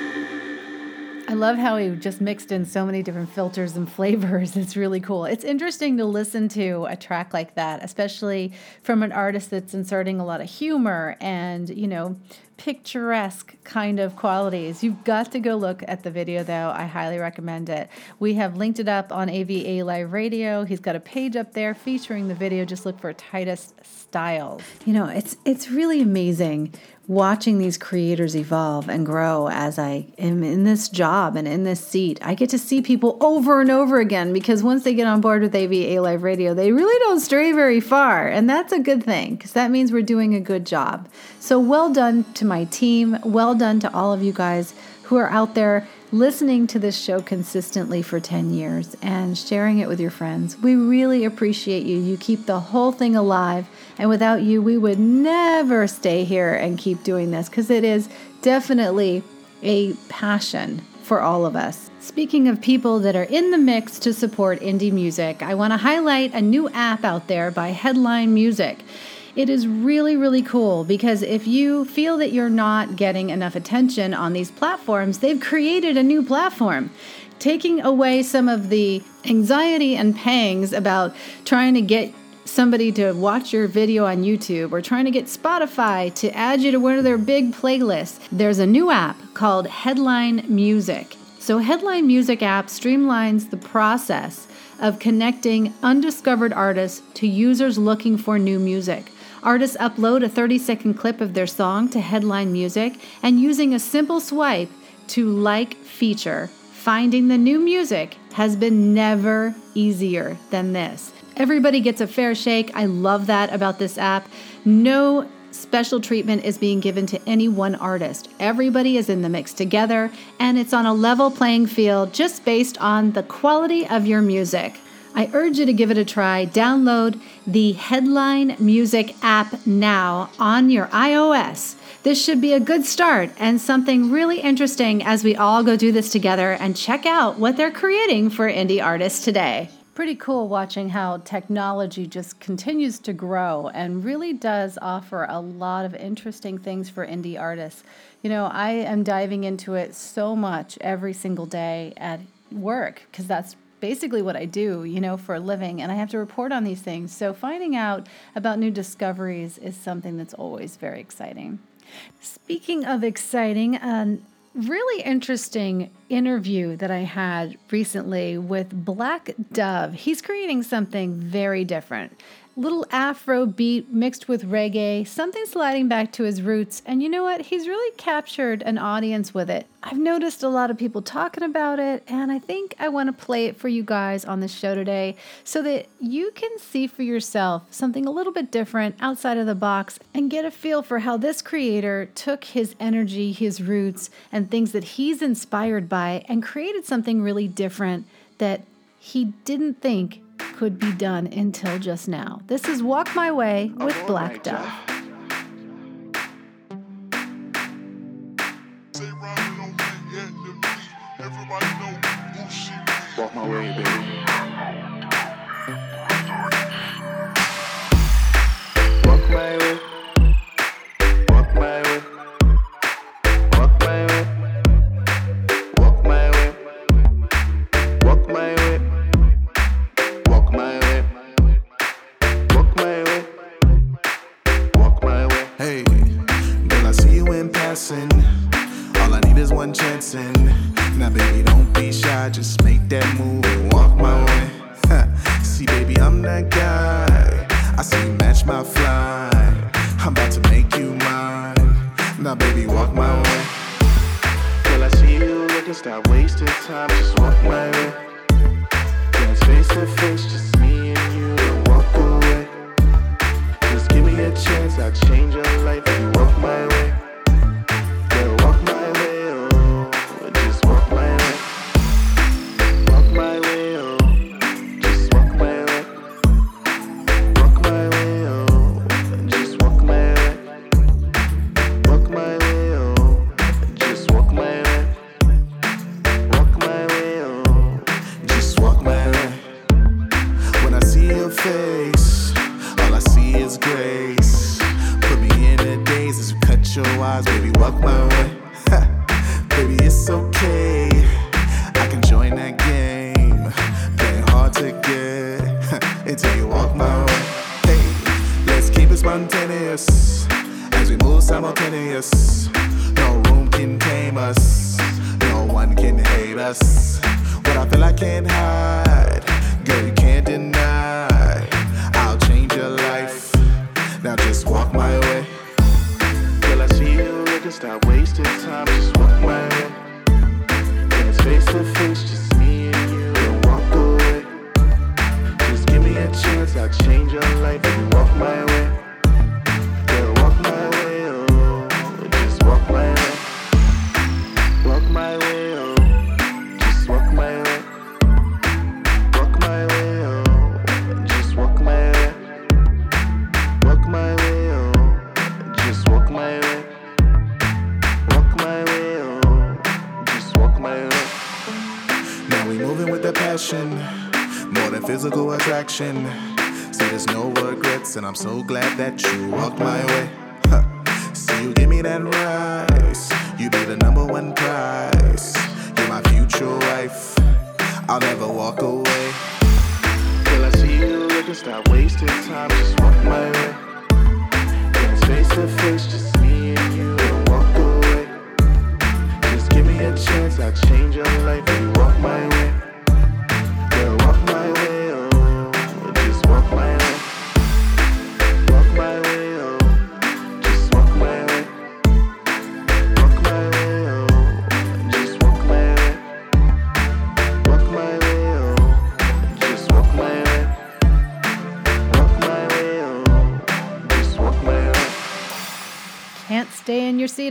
I 1.29 1.33
love 1.33 1.57
how 1.57 1.79
he 1.79 1.89
just 1.97 2.21
mixed 2.21 2.53
in 2.53 2.67
so 2.67 2.85
many 2.85 3.03
different 3.03 3.31
filters 3.31 3.77
and 3.77 3.91
flavors. 3.99 4.57
It's 4.57 4.77
really 4.77 5.01
cool. 5.01 5.25
It's 5.25 5.43
interesting 5.43 5.97
to 5.97 6.05
listen 6.05 6.49
to 6.51 6.85
a 6.85 6.97
track 6.97 7.33
like 7.33 7.55
that, 7.55 7.83
especially 7.83 8.53
from 8.83 9.03
an 9.03 9.11
artist 9.11 9.51
that's 9.51 9.73
inserting 9.73 10.21
a 10.21 10.25
lot 10.27 10.41
of 10.43 10.51
humor 10.51 11.17
and, 11.21 11.71
you 11.71 11.89
know, 11.89 12.17
picturesque 12.57 13.57
kind 13.65 14.01
of 14.01 14.17
qualities. 14.17 14.83
You've 14.83 15.05
got 15.05 15.33
to 15.33 15.41
go 15.41 15.57
look 15.57 15.83
at 15.87 16.03
the 16.03 16.11
video 16.11 16.43
though. 16.43 16.73
I 16.75 16.85
highly 16.85 17.19
recommend 17.19 17.69
it. 17.69 17.89
We 18.19 18.35
have 18.35 18.57
linked 18.57 18.79
it 18.79 18.89
up 18.89 19.13
on 19.13 19.29
AVA 19.29 19.85
Live 19.85 20.13
Radio. 20.13 20.65
He's 20.65 20.81
got 20.81 20.97
a 20.97 21.01
page 21.01 21.37
up 21.37 21.53
there 21.53 21.75
featuring 21.75 22.29
the 22.29 22.35
video. 22.35 22.65
Just 22.65 22.87
look 22.87 22.99
for 23.01 23.13
Titus 23.13 23.75
Styles. 23.83 24.63
You 24.85 24.93
know, 24.93 25.07
it's 25.07 25.37
it's 25.45 25.71
really 25.71 26.01
amazing 26.01 26.75
watching 27.09 27.59
these 27.59 27.79
creators 27.79 28.37
evolve 28.37 28.89
and 28.89 29.07
grow 29.07 29.49
as 29.49 29.79
I 29.79 30.07
am 30.19 30.43
in 30.43 30.65
this 30.65 30.89
job 30.89 31.37
and 31.37 31.47
in 31.47 31.63
this 31.63 31.81
seat. 31.81 32.19
I 32.23 32.35
get 32.35 32.51
to 32.51 32.59
see 32.59 32.83
people 32.83 33.17
over 33.21 33.61
and 33.61 33.71
over 33.71 34.01
again 34.01 34.33
because 34.33 34.63
once 34.63 34.83
they 34.83 34.95
get 34.95 35.07
on 35.07 35.21
board 35.21 35.43
with 35.43 35.55
AVA 35.55 36.01
Live 36.01 36.23
Radio, 36.23 36.53
they 36.55 36.73
really 36.73 36.99
don't 37.01 37.21
stray 37.21 37.53
very 37.53 37.81
far. 37.81 38.27
And 38.27 38.51
that's 38.51 38.73
a 38.73 38.81
good 38.81 39.05
thing 39.05 39.37
because 39.37 39.53
that 39.53 39.71
means 39.71 39.93
we're 39.93 40.03
doing 40.03 40.35
a 40.35 40.41
good 40.41 40.67
job. 40.67 41.09
So 41.39 41.61
well 41.61 41.93
done 41.93 42.25
to 42.35 42.45
my 42.47 42.65
team. 42.65 43.19
Well 43.25 43.55
done 43.55 43.81
to 43.81 43.93
all 43.93 44.13
of 44.13 44.23
you 44.23 44.33
guys 44.33 44.75
who 45.05 45.17
are 45.17 45.29
out 45.31 45.55
there 45.55 45.87
listening 46.13 46.67
to 46.67 46.79
this 46.79 46.99
show 46.99 47.21
consistently 47.21 48.03
for 48.03 48.19
10 48.19 48.53
years 48.53 48.97
and 49.03 49.37
sharing 49.37 49.79
it 49.79 49.89
with 49.89 50.01
your 50.01 50.11
friends. 50.11 50.57
We 50.59 50.75
really 50.75 51.25
appreciate 51.25 51.85
you. 51.85 51.99
You 51.99 52.17
keep 52.17 52.47
the 52.47 52.61
whole 52.61 52.93
thing 52.93 53.15
alive. 53.15 53.69
And 53.99 54.09
without 54.09 54.43
you, 54.43 54.63
we 54.63 54.79
would 54.79 54.99
never 54.99 55.87
stay 55.87 56.25
here 56.25 56.55
and 56.55 56.79
keep 56.79 57.03
doing 57.03 57.31
this 57.31 57.49
because 57.49 57.71
it 57.71 57.85
is 57.85 58.09
definitely 58.43 59.23
a 59.63 59.95
passion 60.09 60.83
for 61.03 61.21
all 61.21 61.47
of 61.47 61.55
us. 61.55 61.89
Speaking 62.01 62.49
of 62.49 62.61
people 62.61 62.99
that 63.01 63.15
are 63.15 63.25
in 63.25 63.51
the 63.53 63.59
mix 63.59 63.99
to 64.01 64.13
support 64.13 64.61
indie 64.61 64.93
music, 64.93 65.43
I 65.43 65.55
want 65.55 65.73
to 65.73 65.77
highlight 65.77 66.35
a 66.35 66.43
new 66.43 66.69
app 66.71 67.05
out 67.05 67.29
there 67.29 67.51
by 67.51 67.69
Headline 67.69 68.35
Music. 68.35 68.81
It 69.37 69.51
is 69.51 69.69
really, 69.69 70.17
really 70.17 70.41
cool 70.41 70.83
because 70.85 71.21
if 71.21 71.47
you 71.47 71.85
feel 71.85 72.17
that 72.17 72.33
you're 72.33 72.49
not 72.49 72.97
getting 72.97 73.29
enough 73.29 73.55
attention 73.55 74.15
on 74.15 74.33
these 74.33 74.51
platforms, 74.51 75.19
they've 75.19 75.39
created 75.39 75.99
a 75.99 76.03
new 76.03 76.23
platform, 76.23 76.91
taking 77.39 77.83
away 77.83 78.23
some 78.23 78.49
of 78.49 78.71
the 78.71 79.03
anxiety 79.27 79.95
and 79.95 80.17
pangs 80.17 80.73
about 80.73 81.15
trying 81.45 81.75
to 81.75 81.83
get 81.83 82.15
somebody 82.47 82.91
to 82.93 83.13
watch 83.13 83.53
your 83.53 83.69
video 83.69 84.07
on 84.07 84.23
YouTube 84.23 84.73
or 84.73 84.81
trying 84.81 85.05
to 85.05 85.11
get 85.11 85.27
Spotify 85.27 86.15
to 86.15 86.35
add 86.35 86.63
you 86.63 86.71
to 86.71 86.79
one 86.79 86.97
of 86.97 87.05
their 87.05 87.19
big 87.19 87.53
playlists. 87.53 88.27
There's 88.33 88.59
a 88.59 88.67
new 88.67 88.91
app 88.91 89.19
called 89.35 89.67
Headline 89.67 90.47
Music. 90.49 91.15
So, 91.41 91.59
Headline 91.59 92.07
Music 92.07 92.43
app 92.43 92.69
streamlines 92.69 93.51
the 93.51 93.59
process 93.59 94.49
of 94.81 94.99
connecting 94.99 95.75
undiscovered 95.83 96.55
artists 96.55 97.03
to 97.15 97.27
users 97.27 97.77
looking 97.77 98.17
for 98.17 98.39
new 98.39 98.59
music. 98.59 99.11
Artists 99.43 99.77
upload 99.79 100.25
a 100.25 100.29
30 100.29 100.59
second 100.59 100.95
clip 100.95 101.21
of 101.21 101.35
their 101.35 101.47
song 101.47 101.89
to 101.91 102.01
Headline 102.01 102.53
Music, 102.53 102.95
and 103.23 103.41
using 103.41 103.75
a 103.75 103.79
simple 103.79 104.21
swipe 104.21 104.71
to 105.09 105.29
like 105.29 105.75
feature, 105.75 106.49
finding 106.73 107.29
the 107.29 107.39
new 107.39 107.59
music 107.61 108.17
has 108.33 108.57
been 108.57 108.95
never 108.95 109.55
easier 109.75 110.37
than 110.51 110.73
this. 110.73 111.13
Everybody 111.37 111.81
gets 111.81 112.01
a 112.01 112.07
fair 112.07 112.35
shake. 112.35 112.71
I 112.75 112.87
love 112.87 113.27
that 113.27 113.53
about 113.53 113.79
this 113.79 113.99
app. 113.99 114.29
No 114.65 115.29
special 115.51 116.01
treatment 116.01 116.45
is 116.45 116.59
being 116.59 116.81
given 116.81 117.07
to 117.07 117.21
any 117.27 117.49
one 117.49 117.75
artist. 117.77 118.29
Everybody 118.39 118.97
is 118.97 119.09
in 119.09 119.23
the 119.23 119.29
mix 119.29 119.53
together, 119.53 120.11
and 120.39 120.59
it's 120.59 120.73
on 120.73 120.87
a 120.87 120.95
level 120.95 121.31
playing 121.31 121.67
field 121.67 122.13
just 122.13 122.45
based 122.45 122.79
on 122.79 123.13
the 123.13 123.23
quality 123.23 123.87
of 123.87 124.07
your 124.07 124.23
music. 124.23 124.79
I 125.17 125.31
urge 125.33 125.59
you 125.59 125.65
to 125.65 125.73
give 125.73 125.91
it 125.91 125.97
a 125.97 126.05
try. 126.05 126.45
Download 126.45 127.19
the 127.47 127.73
Headline 127.73 128.55
Music 128.59 129.17
app 129.23 129.67
now 129.67 130.29
on 130.39 130.69
your 130.69 130.89
iOS. 130.89 131.75
This 132.03 132.23
should 132.23 132.39
be 132.39 132.53
a 132.53 132.61
good 132.61 132.85
start 132.85 133.31
and 133.39 133.59
something 133.59 134.11
really 134.11 134.41
interesting 134.41 135.03
as 135.03 135.25
we 135.25 135.35
all 135.35 135.65
go 135.65 135.75
do 135.75 135.91
this 135.91 136.13
together 136.13 136.53
and 136.53 136.77
check 136.77 137.07
out 137.07 137.39
what 137.39 137.57
they're 137.57 137.71
creating 137.71 138.29
for 138.29 138.47
indie 138.47 138.85
artists 138.85 139.25
today. 139.25 139.71
Pretty 139.95 140.17
cool 140.17 140.49
watching 140.49 140.91
how 140.91 141.17
technology 141.25 142.07
just 142.07 142.39
continues 142.39 142.99
to 142.99 143.15
grow 143.15 143.71
and 143.73 144.05
really 144.05 144.35
does 144.35 144.79
offer 144.83 145.27
a 145.31 145.41
lot 145.41 145.87
of 145.87 145.95
interesting 145.95 146.59
things 146.59 146.91
for 146.91 147.07
indie 147.07 147.41
artists. 147.41 147.85
You 148.21 148.29
know, 148.29 148.51
I 148.53 148.73
am 148.73 149.03
diving 149.03 149.45
into 149.45 149.77
it 149.77 149.95
so 149.95 150.37
much 150.37 150.77
every 150.83 151.15
single 151.15 151.47
day 151.47 151.95
at 151.97 152.21
work 152.53 153.01
because 153.11 153.27
that's 153.27 153.57
basically 153.87 154.21
what 154.21 154.35
I 154.35 154.47
do, 154.47 154.83
you 154.83 155.01
know, 155.01 155.17
for 155.17 155.37
a 155.37 155.39
living, 155.39 155.81
and 155.81 155.93
I 155.93 155.95
have 155.95 156.11
to 156.11 156.19
report 156.19 156.51
on 156.51 156.65
these 156.65 156.83
things. 156.83 157.15
So 157.15 157.33
finding 157.33 157.77
out 157.77 158.09
about 158.35 158.59
new 158.59 158.73
discoveries 158.73 159.59
is 159.59 159.77
something 159.77 160.17
that's 160.17 160.35
always 160.35 160.75
very 160.77 160.99
exciting. 160.99 161.61
Speaking 162.21 162.85
of 162.85 163.05
exciting, 163.05 163.77
a 163.77 164.19
really 164.57 165.03
interesting 165.05 165.91
interview 166.09 166.75
that 166.79 166.91
I 166.91 167.05
had 167.21 167.59
recently 167.71 168.37
with 168.37 168.85
Black 168.85 169.31
Dove. 169.53 169.95
He's 169.95 170.21
creating 170.21 170.65
something 170.65 171.15
very 171.15 171.65
different 171.65 172.21
little 172.59 172.87
afro 172.91 173.45
beat 173.45 173.93
mixed 173.93 174.29
with 174.29 174.51
reggae, 174.51 175.07
something 175.07 175.45
sliding 175.45 175.89
back 175.89 176.11
to 176.11 176.23
his 176.23 176.41
roots. 176.41 176.81
And 176.87 177.03
you 177.03 177.09
know 177.09 177.23
what? 177.23 177.43
He's 177.43 177.69
really 177.69 177.95
captured 177.99 178.63
an 178.63 178.79
audience 178.79 179.35
with 179.35 179.51
it. 179.51 179.67
I've 179.83 179.99
noticed 179.99 180.43
a 180.43 180.49
lot 180.49 180.71
of 180.71 180.79
people 180.79 181.03
talking 181.03 181.43
about 181.43 181.79
it, 181.79 182.03
and 182.09 182.33
I 182.33 182.39
think 182.39 182.75
I 182.79 182.89
want 182.89 183.09
to 183.09 183.25
play 183.25 183.47
it 183.47 183.57
for 183.57 183.69
you 183.69 183.83
guys 183.83 184.25
on 184.25 184.41
the 184.41 184.49
show 184.49 184.75
today 184.75 185.17
so 185.45 185.63
that 185.63 185.87
you 186.01 186.31
can 186.35 186.59
see 186.59 186.87
for 186.87 187.03
yourself 187.03 187.65
something 187.71 188.07
a 188.07 188.11
little 188.11 188.33
bit 188.33 188.51
different 188.51 188.97
outside 189.01 189.37
of 189.37 189.47
the 189.47 189.55
box 189.55 189.99
and 190.15 190.31
get 190.31 190.47
a 190.47 190.51
feel 190.51 190.83
for 190.83 191.01
how 191.01 191.19
this 191.19 191.43
creator 191.43 192.09
took 192.15 192.45
his 192.45 192.75
energy, 192.81 193.33
his 193.33 193.63
roots, 193.63 194.09
and 194.33 194.51
things 194.51 194.73
that 194.73 194.85
he's 194.85 195.21
inspired 195.21 195.91
by 195.91 196.25
and 196.27 196.43
created 196.43 196.87
something 196.87 197.21
really 197.21 197.47
different 197.47 198.07
that 198.39 198.63
he 198.99 199.27
didn't 199.45 199.81
think 199.81 200.21
could 200.57 200.79
be 200.79 200.91
done 200.93 201.27
until 201.27 201.79
just 201.79 202.09
now. 202.09 202.41
This 202.47 202.67
is 202.67 202.83
Walk 202.83 203.15
My 203.15 203.31
Way 203.31 203.73
with 203.77 203.95
Black 204.07 204.43
Dove. 204.43 204.67
Walk 213.19 213.35
my 213.35 213.49
way, 213.49 213.83
baby. 213.83 214.06
Attraction. 365.57 366.07
See, 366.71 366.85
there's 366.91 367.07
no 367.07 367.31
regrets, 367.31 367.97
and 367.97 368.05
I'm 368.05 368.15
so 368.15 368.43
glad 368.43 368.77
that 368.77 369.03
you 369.03 369.31
walked 369.31 369.59
my 369.59 369.83
way. 369.87 370.11
Huh. 370.49 371.15
See, 371.15 371.45
you 371.45 371.55
give 371.55 371.71
me 371.71 371.81
that 371.81 372.03
rise. 372.03 373.11
You 373.39 373.49
be 373.49 373.65
the 373.65 373.77
number 373.79 374.05
one 374.05 374.35
prize. 374.35 375.35
You're 375.79 375.89
my 375.89 376.03
future 376.11 376.55
wife. 376.59 377.19
I'll 377.89 378.01
never 378.01 378.29
walk 378.29 378.61
away. 378.61 379.13
Till 380.27 380.45
I 380.45 380.51
see 380.57 380.77
you 380.77 381.07
looking, 381.09 381.35
stop 381.35 381.67
wasting 381.69 382.09
time. 382.09 382.51
Just 382.51 382.79
walk 382.81 382.97
my 383.05 383.31
way. 383.31 383.55
Dance 384.73 385.05
face 385.05 385.29
to 385.29 385.49
face, 385.61 385.87
just 385.87 386.21
me 386.21 386.55
and 386.55 386.75
you. 386.75 386.97
Don't 386.97 387.29
walk 387.31 387.57
away. 387.57 388.09
Just 389.33 389.49
give 389.51 389.65
me 389.65 389.79
a 389.79 389.97
chance, 389.97 390.39
I'll 390.39 390.53
change 390.69 390.97
your 390.97 391.05
life 391.25 391.49
you 391.49 391.73
walk 391.77 391.99
my 392.01 392.29
way. 392.29 392.36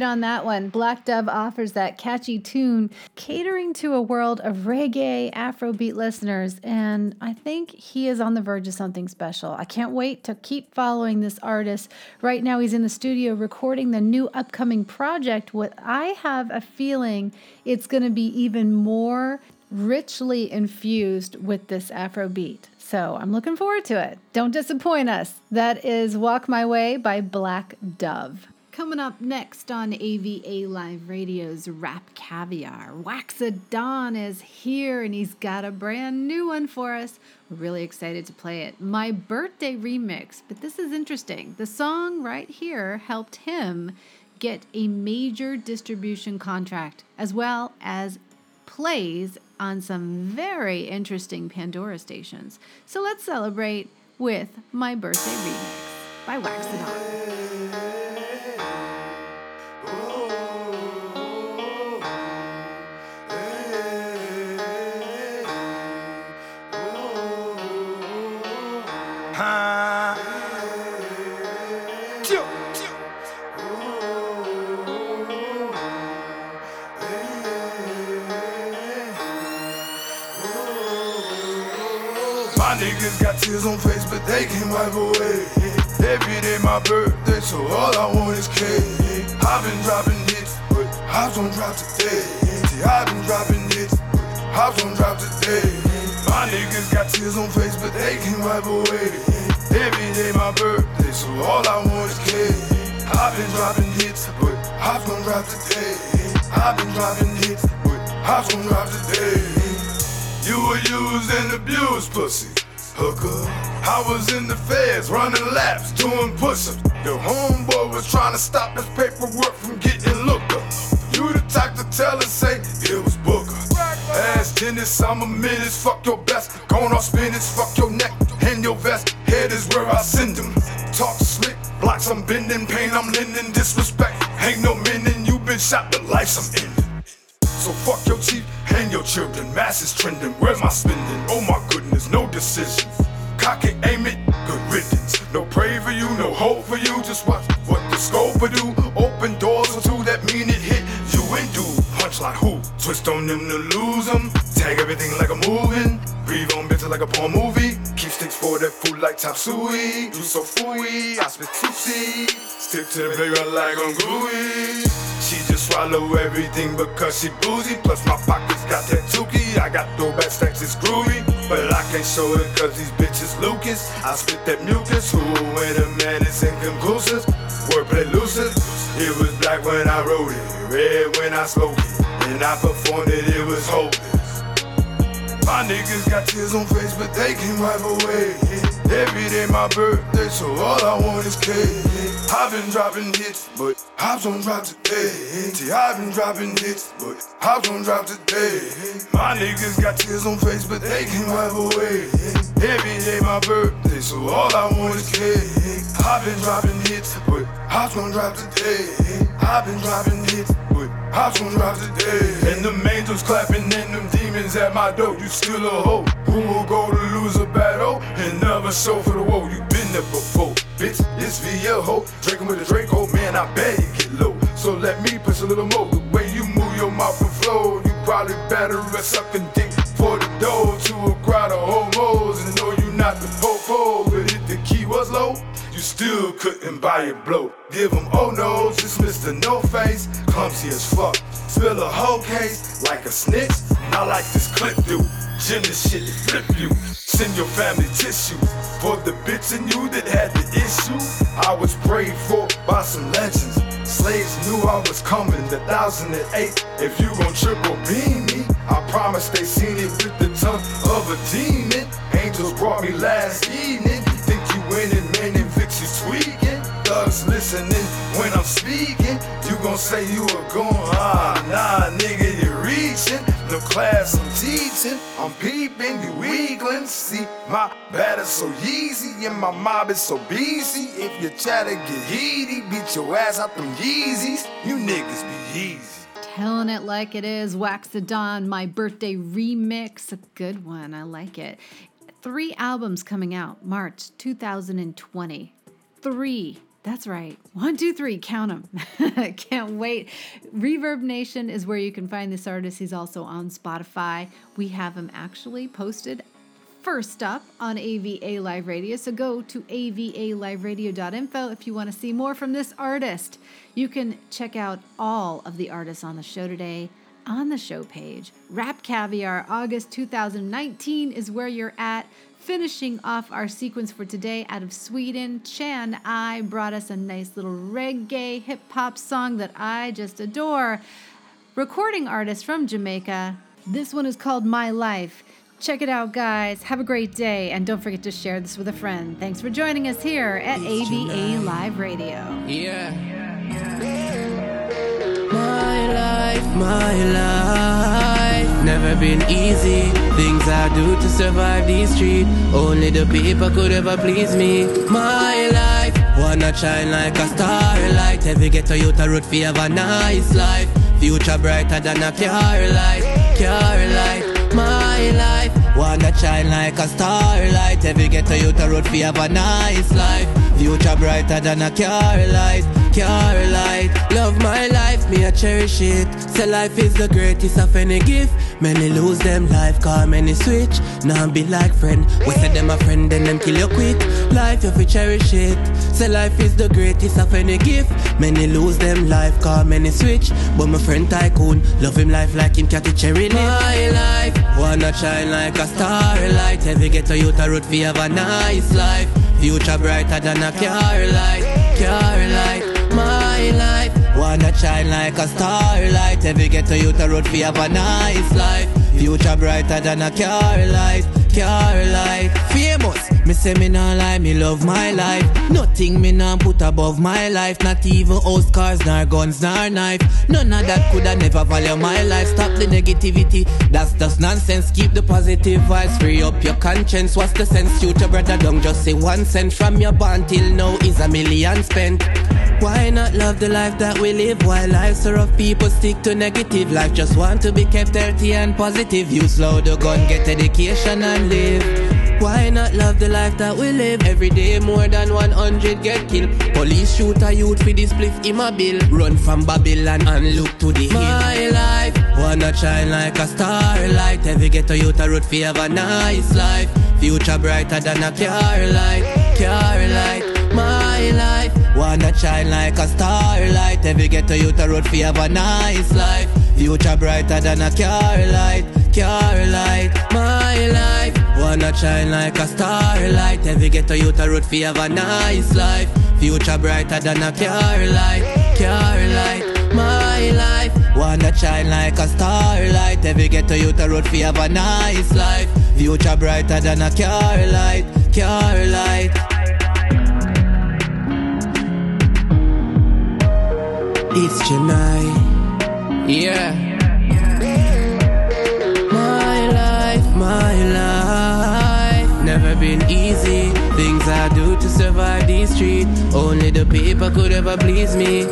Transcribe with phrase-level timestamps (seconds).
[0.01, 0.69] On that one.
[0.69, 7.15] Black Dove offers that catchy tune, catering to a world of reggae, Afrobeat listeners, and
[7.21, 9.53] I think he is on the verge of something special.
[9.53, 11.91] I can't wait to keep following this artist.
[12.21, 15.53] Right now, he's in the studio recording the new upcoming project.
[15.53, 17.31] What I have a feeling
[17.63, 19.39] it's going to be even more
[19.71, 22.59] richly infused with this Afrobeat.
[22.77, 24.19] So I'm looking forward to it.
[24.31, 25.41] Don't disappoint us.
[25.49, 28.47] That is Walk My Way by Black Dove.
[28.75, 35.63] Coming up next on AVA Live Radio's Rap Caviar, Waxadon is here and he's got
[35.63, 37.17] a brand new one for us.
[37.49, 38.81] We're really excited to play it.
[38.81, 41.55] My birthday remix, but this is interesting.
[41.57, 43.93] The song right here helped him
[44.39, 48.19] get a major distribution contract as well as
[48.65, 52.59] plays on some very interesting Pandora stations.
[52.85, 57.71] So let's celebrate with My Birthday Remix by Waxadon.
[57.71, 58.44] Huh?
[69.65, 70.13] My
[82.77, 85.45] niggas got tears on face, but they can't wipe away.
[86.05, 88.69] Every day my birthday, so all I want is cake.
[89.41, 92.21] I've been dropping hits, but hops don't drop today.
[92.21, 95.71] See, I've been dropping hits, but hops don't drop today.
[96.29, 99.34] My niggas got tears on face, but they can't wipe away.
[99.75, 102.55] Every day my birthday, so all I want is cake.
[103.11, 105.95] I've been dropping hits, but hops don't drop today.
[106.55, 109.35] I've been dropping hits, but hops don't drop today.
[110.47, 112.47] You were used and abused, pussy.
[112.95, 113.27] Hooker.
[113.83, 116.79] I was in the feds running laps, doing push-ups.
[117.03, 120.63] Your homeboy was trying to stop this paperwork from getting looked up.
[121.11, 123.51] You the type to tell us, say, it was Booker.
[123.75, 126.65] Ass tennis, I'm a menace, fuck your best.
[126.69, 127.91] Going off spinach, fuck your
[135.75, 137.03] shot, the life I'm ending.
[137.41, 139.53] So fuck your chief and your children.
[139.53, 140.33] Masses trending.
[140.39, 141.21] Where's my spending?
[141.29, 142.89] Oh my goodness, no decision.
[143.37, 145.21] Cock it, aim it, good riddance.
[145.33, 146.95] No pray for you, no hope for you.
[147.03, 148.67] Just watch what the scope will do.
[148.95, 150.83] Open doors or two that mean it hit
[151.13, 151.65] you and do.
[151.99, 152.61] Punchline who?
[152.79, 154.31] Twist on them to lose them.
[154.55, 155.99] Tag everything like a moving.
[156.25, 157.77] Breathe on bitches like a porn movie.
[157.97, 160.05] Keep sticks for that food like top suey.
[160.05, 162.27] You so fooey, I spit tootsie.
[162.65, 164.85] Stick to the playground like I'm gooey.
[165.25, 167.75] She just swallow everything because she boozy.
[167.81, 169.57] Plus my pockets got that tookie.
[169.57, 171.25] I got throwback stacks, it's groovy.
[171.49, 173.89] But I can't show it cause these bitches Lucas.
[174.05, 175.11] I spit that mucus.
[175.11, 177.25] Who a man is inconclusive.
[177.73, 178.53] Wordplay lucid.
[179.01, 180.45] It was black when I wrote it.
[180.69, 182.05] Red when I spoke it.
[182.29, 184.43] And I performed it, it was hopeless.
[185.43, 188.74] My niggas got tears on face, but they can't wipe away.
[188.89, 191.73] Every day my birthday, so all I want is cake.
[192.31, 195.09] I've been dropping hits, but Hops don't drop today.
[195.53, 198.61] See, I've been dropping hits, but Hops don't drop today.
[199.11, 202.05] My niggas got tears on face, but they can wipe away.
[202.61, 206.05] Every day my birthday, so all I want is cake.
[206.05, 208.85] I've been dropping hits, but Hops don't drop today.
[209.41, 212.53] I've been dropping hits, but Hops don't drop today.
[212.53, 215.17] And the angels clapping and them demons at my door.
[215.17, 216.24] You still a hoe.
[216.35, 219.47] Who will go to lose a battle and never show for the woe?
[219.47, 220.99] You been there before, bitch.
[221.17, 222.05] It's via hoe.
[222.23, 223.37] Drinking with a Draco, man.
[223.37, 224.37] I bet you get low.
[224.57, 225.89] So let me push a little more.
[225.89, 230.19] The way you move your mouth and flow, you probably better at sucking dick for
[230.19, 232.45] the dough to a crowd of homos.
[232.45, 235.35] And know you not the popo, but if the key was low,
[235.95, 237.53] still couldn't buy a blow.
[237.71, 239.31] Give him oh no's, it's Mr.
[239.45, 241.15] No Face, clumsy as fuck.
[241.47, 243.55] Spill a whole case like a snitch,
[243.91, 244.99] not like this clip do.
[245.39, 246.69] Jim this shit to flip you.
[246.91, 248.49] Send your family tissues
[248.81, 250.99] for the bitch and you that had the issue.
[251.47, 253.55] I was prayed for by some legends.
[253.87, 256.65] Slaves knew I was coming, the thousand and eight.
[256.79, 260.59] If you gon' triple beam me, I promise they seen it with the tongue
[260.91, 261.87] of a demon.
[262.19, 264.03] Angels brought me last evening.
[266.05, 266.61] Tweaking.
[266.85, 267.85] Thugs listening
[268.19, 269.17] when I'm speaking.
[269.49, 273.23] You gon' say you a gone, ah, nah, nigga, you reaching.
[273.49, 276.89] No class I'm teaching, I'm peeping, you weaklings.
[276.89, 280.89] See, my batter's so easy and my mob is so busy.
[281.01, 284.47] If your chatter get heaty, beat your ass out them Yeezys.
[284.65, 286.07] You niggas be easy.
[286.21, 287.55] Telling it like it is.
[287.55, 290.11] Wax the Dawn, my birthday remix.
[290.11, 290.93] A good one.
[290.93, 291.59] I like it.
[292.21, 295.54] Three albums coming out March 2020.
[296.05, 296.59] Three.
[296.83, 297.35] That's right.
[297.53, 298.19] One, two, three.
[298.19, 298.51] Count
[298.99, 299.33] them.
[299.37, 300.09] Can't wait.
[300.55, 302.77] ReverbNation is where you can find this artist.
[302.77, 304.27] He's also on Spotify.
[304.55, 306.21] We have him actually posted
[306.83, 308.97] first up on AVA Live Radio.
[308.97, 313.39] So go to avaliveradio.info if you want to see more from this artist.
[313.73, 316.89] You can check out all of the artists on the show today
[317.27, 318.31] on the show page.
[318.49, 322.05] Rap Caviar August 2019 is where you're at.
[322.45, 327.31] Finishing off our sequence for today out of Sweden, Chan I brought us a nice
[327.35, 330.79] little reggae hip hop song that I just adore.
[331.55, 333.35] Recording artist from Jamaica.
[333.65, 335.23] This one is called My Life.
[335.59, 336.61] Check it out, guys.
[336.61, 339.19] Have a great day, and don't forget to share this with a friend.
[339.19, 342.43] Thanks for joining us here at AVA Live Radio.
[342.45, 342.91] Yeah.
[345.31, 348.14] My life, my life,
[348.65, 349.83] never been easy.
[350.17, 354.65] Things I do to survive these streets, oh, only the people could ever please me.
[354.89, 358.25] My life, wanna shine like a starlight.
[358.25, 360.69] Every ghetto youth a road for have a nice life.
[360.99, 363.05] Future brighter than a car light,
[363.37, 364.23] car light.
[364.55, 367.85] My life, wanna shine like a starlight.
[367.85, 370.29] Every ghetto youth a road for have a nice life.
[370.57, 373.91] Future brighter than a car light, car light.
[374.11, 376.07] Love my life, me I cherish it.
[376.31, 378.33] Say life is the greatest of any gift.
[378.61, 380.79] Many lose them life, call many switch.
[381.03, 382.05] Now be like friend.
[382.25, 383.97] We say them a friend, then them kill you quick.
[384.31, 385.57] Life you fi cherish it.
[385.77, 387.91] Say life is the greatest of any gift.
[388.19, 390.31] Many lose them life, call many switch.
[390.57, 393.29] But my friend Tycoon, love him life like him catty cherry.
[393.29, 396.65] My life, wanna shine like a starlight.
[396.65, 399.09] Every ghetto youth a road fi have a nice life.
[399.39, 402.93] Future brighter than a car light, car light.
[402.95, 406.25] My life, wanna shine like a starlight.
[406.25, 408.69] Every ghetto youth a road fi have a nice life.
[408.97, 412.31] Future brighter than a car light, car light.
[412.51, 415.25] Famous, me say me nah lie, me love my life.
[415.49, 417.61] Nothing me nah put above my life.
[417.63, 420.29] Not even house cars, nor guns, nor knife.
[420.29, 422.27] None of that coulda never value my life.
[422.27, 424.69] Stop the negativity, that's just nonsense.
[424.71, 427.15] Keep the positive vibes, free up your conscience.
[427.15, 427.79] What's the sense?
[427.79, 431.63] Future brother, don't just say one cent from your bond till now is a million
[431.63, 432.03] spent.
[432.61, 434.45] Why not love the life that we live?
[434.45, 436.93] While lives are rough, people stick to negative life.
[436.93, 439.11] Just want to be kept healthy and positive.
[439.11, 441.94] You slow the gun, get education and live.
[442.19, 444.03] Why not love the life that we live?
[444.03, 446.31] Every day more than 100 get killed.
[446.53, 448.79] Police shoot a youth for this spliff in my bill.
[448.89, 450.99] Run from Babylon and look to the hill.
[450.99, 454.25] My life, wanna shine like a starlight.
[454.25, 456.69] Every ghetto youth a road for have a nice life.
[456.99, 459.03] Future brighter than a car light,
[459.37, 460.23] car light.
[460.53, 463.85] My life, wanna shine like a starlight.
[463.85, 466.29] Every ghetto youth a road for have a nice life.
[466.55, 469.91] Future brighter than a car light, car light.
[470.13, 473.45] My life, wanna shine like a starlight.
[473.45, 475.89] Every ghetto youth a road for have a nice life.
[476.19, 478.23] Future brighter than a car light,
[478.57, 479.43] car light.
[479.73, 483.05] My life, wanna shine like a starlight.
[483.05, 485.49] Every ghetto youth a road for have a nice life.
[485.77, 489.11] Future brighter than a car light, car light.
[494.17, 495.03] It's Chennai.
[496.07, 496.53] Yeah.
[498.89, 500.94] My life, my life.
[502.59, 503.51] Been easy.
[503.75, 506.15] Things I do to survive these streets.
[506.15, 508.23] Only the paper could ever please me.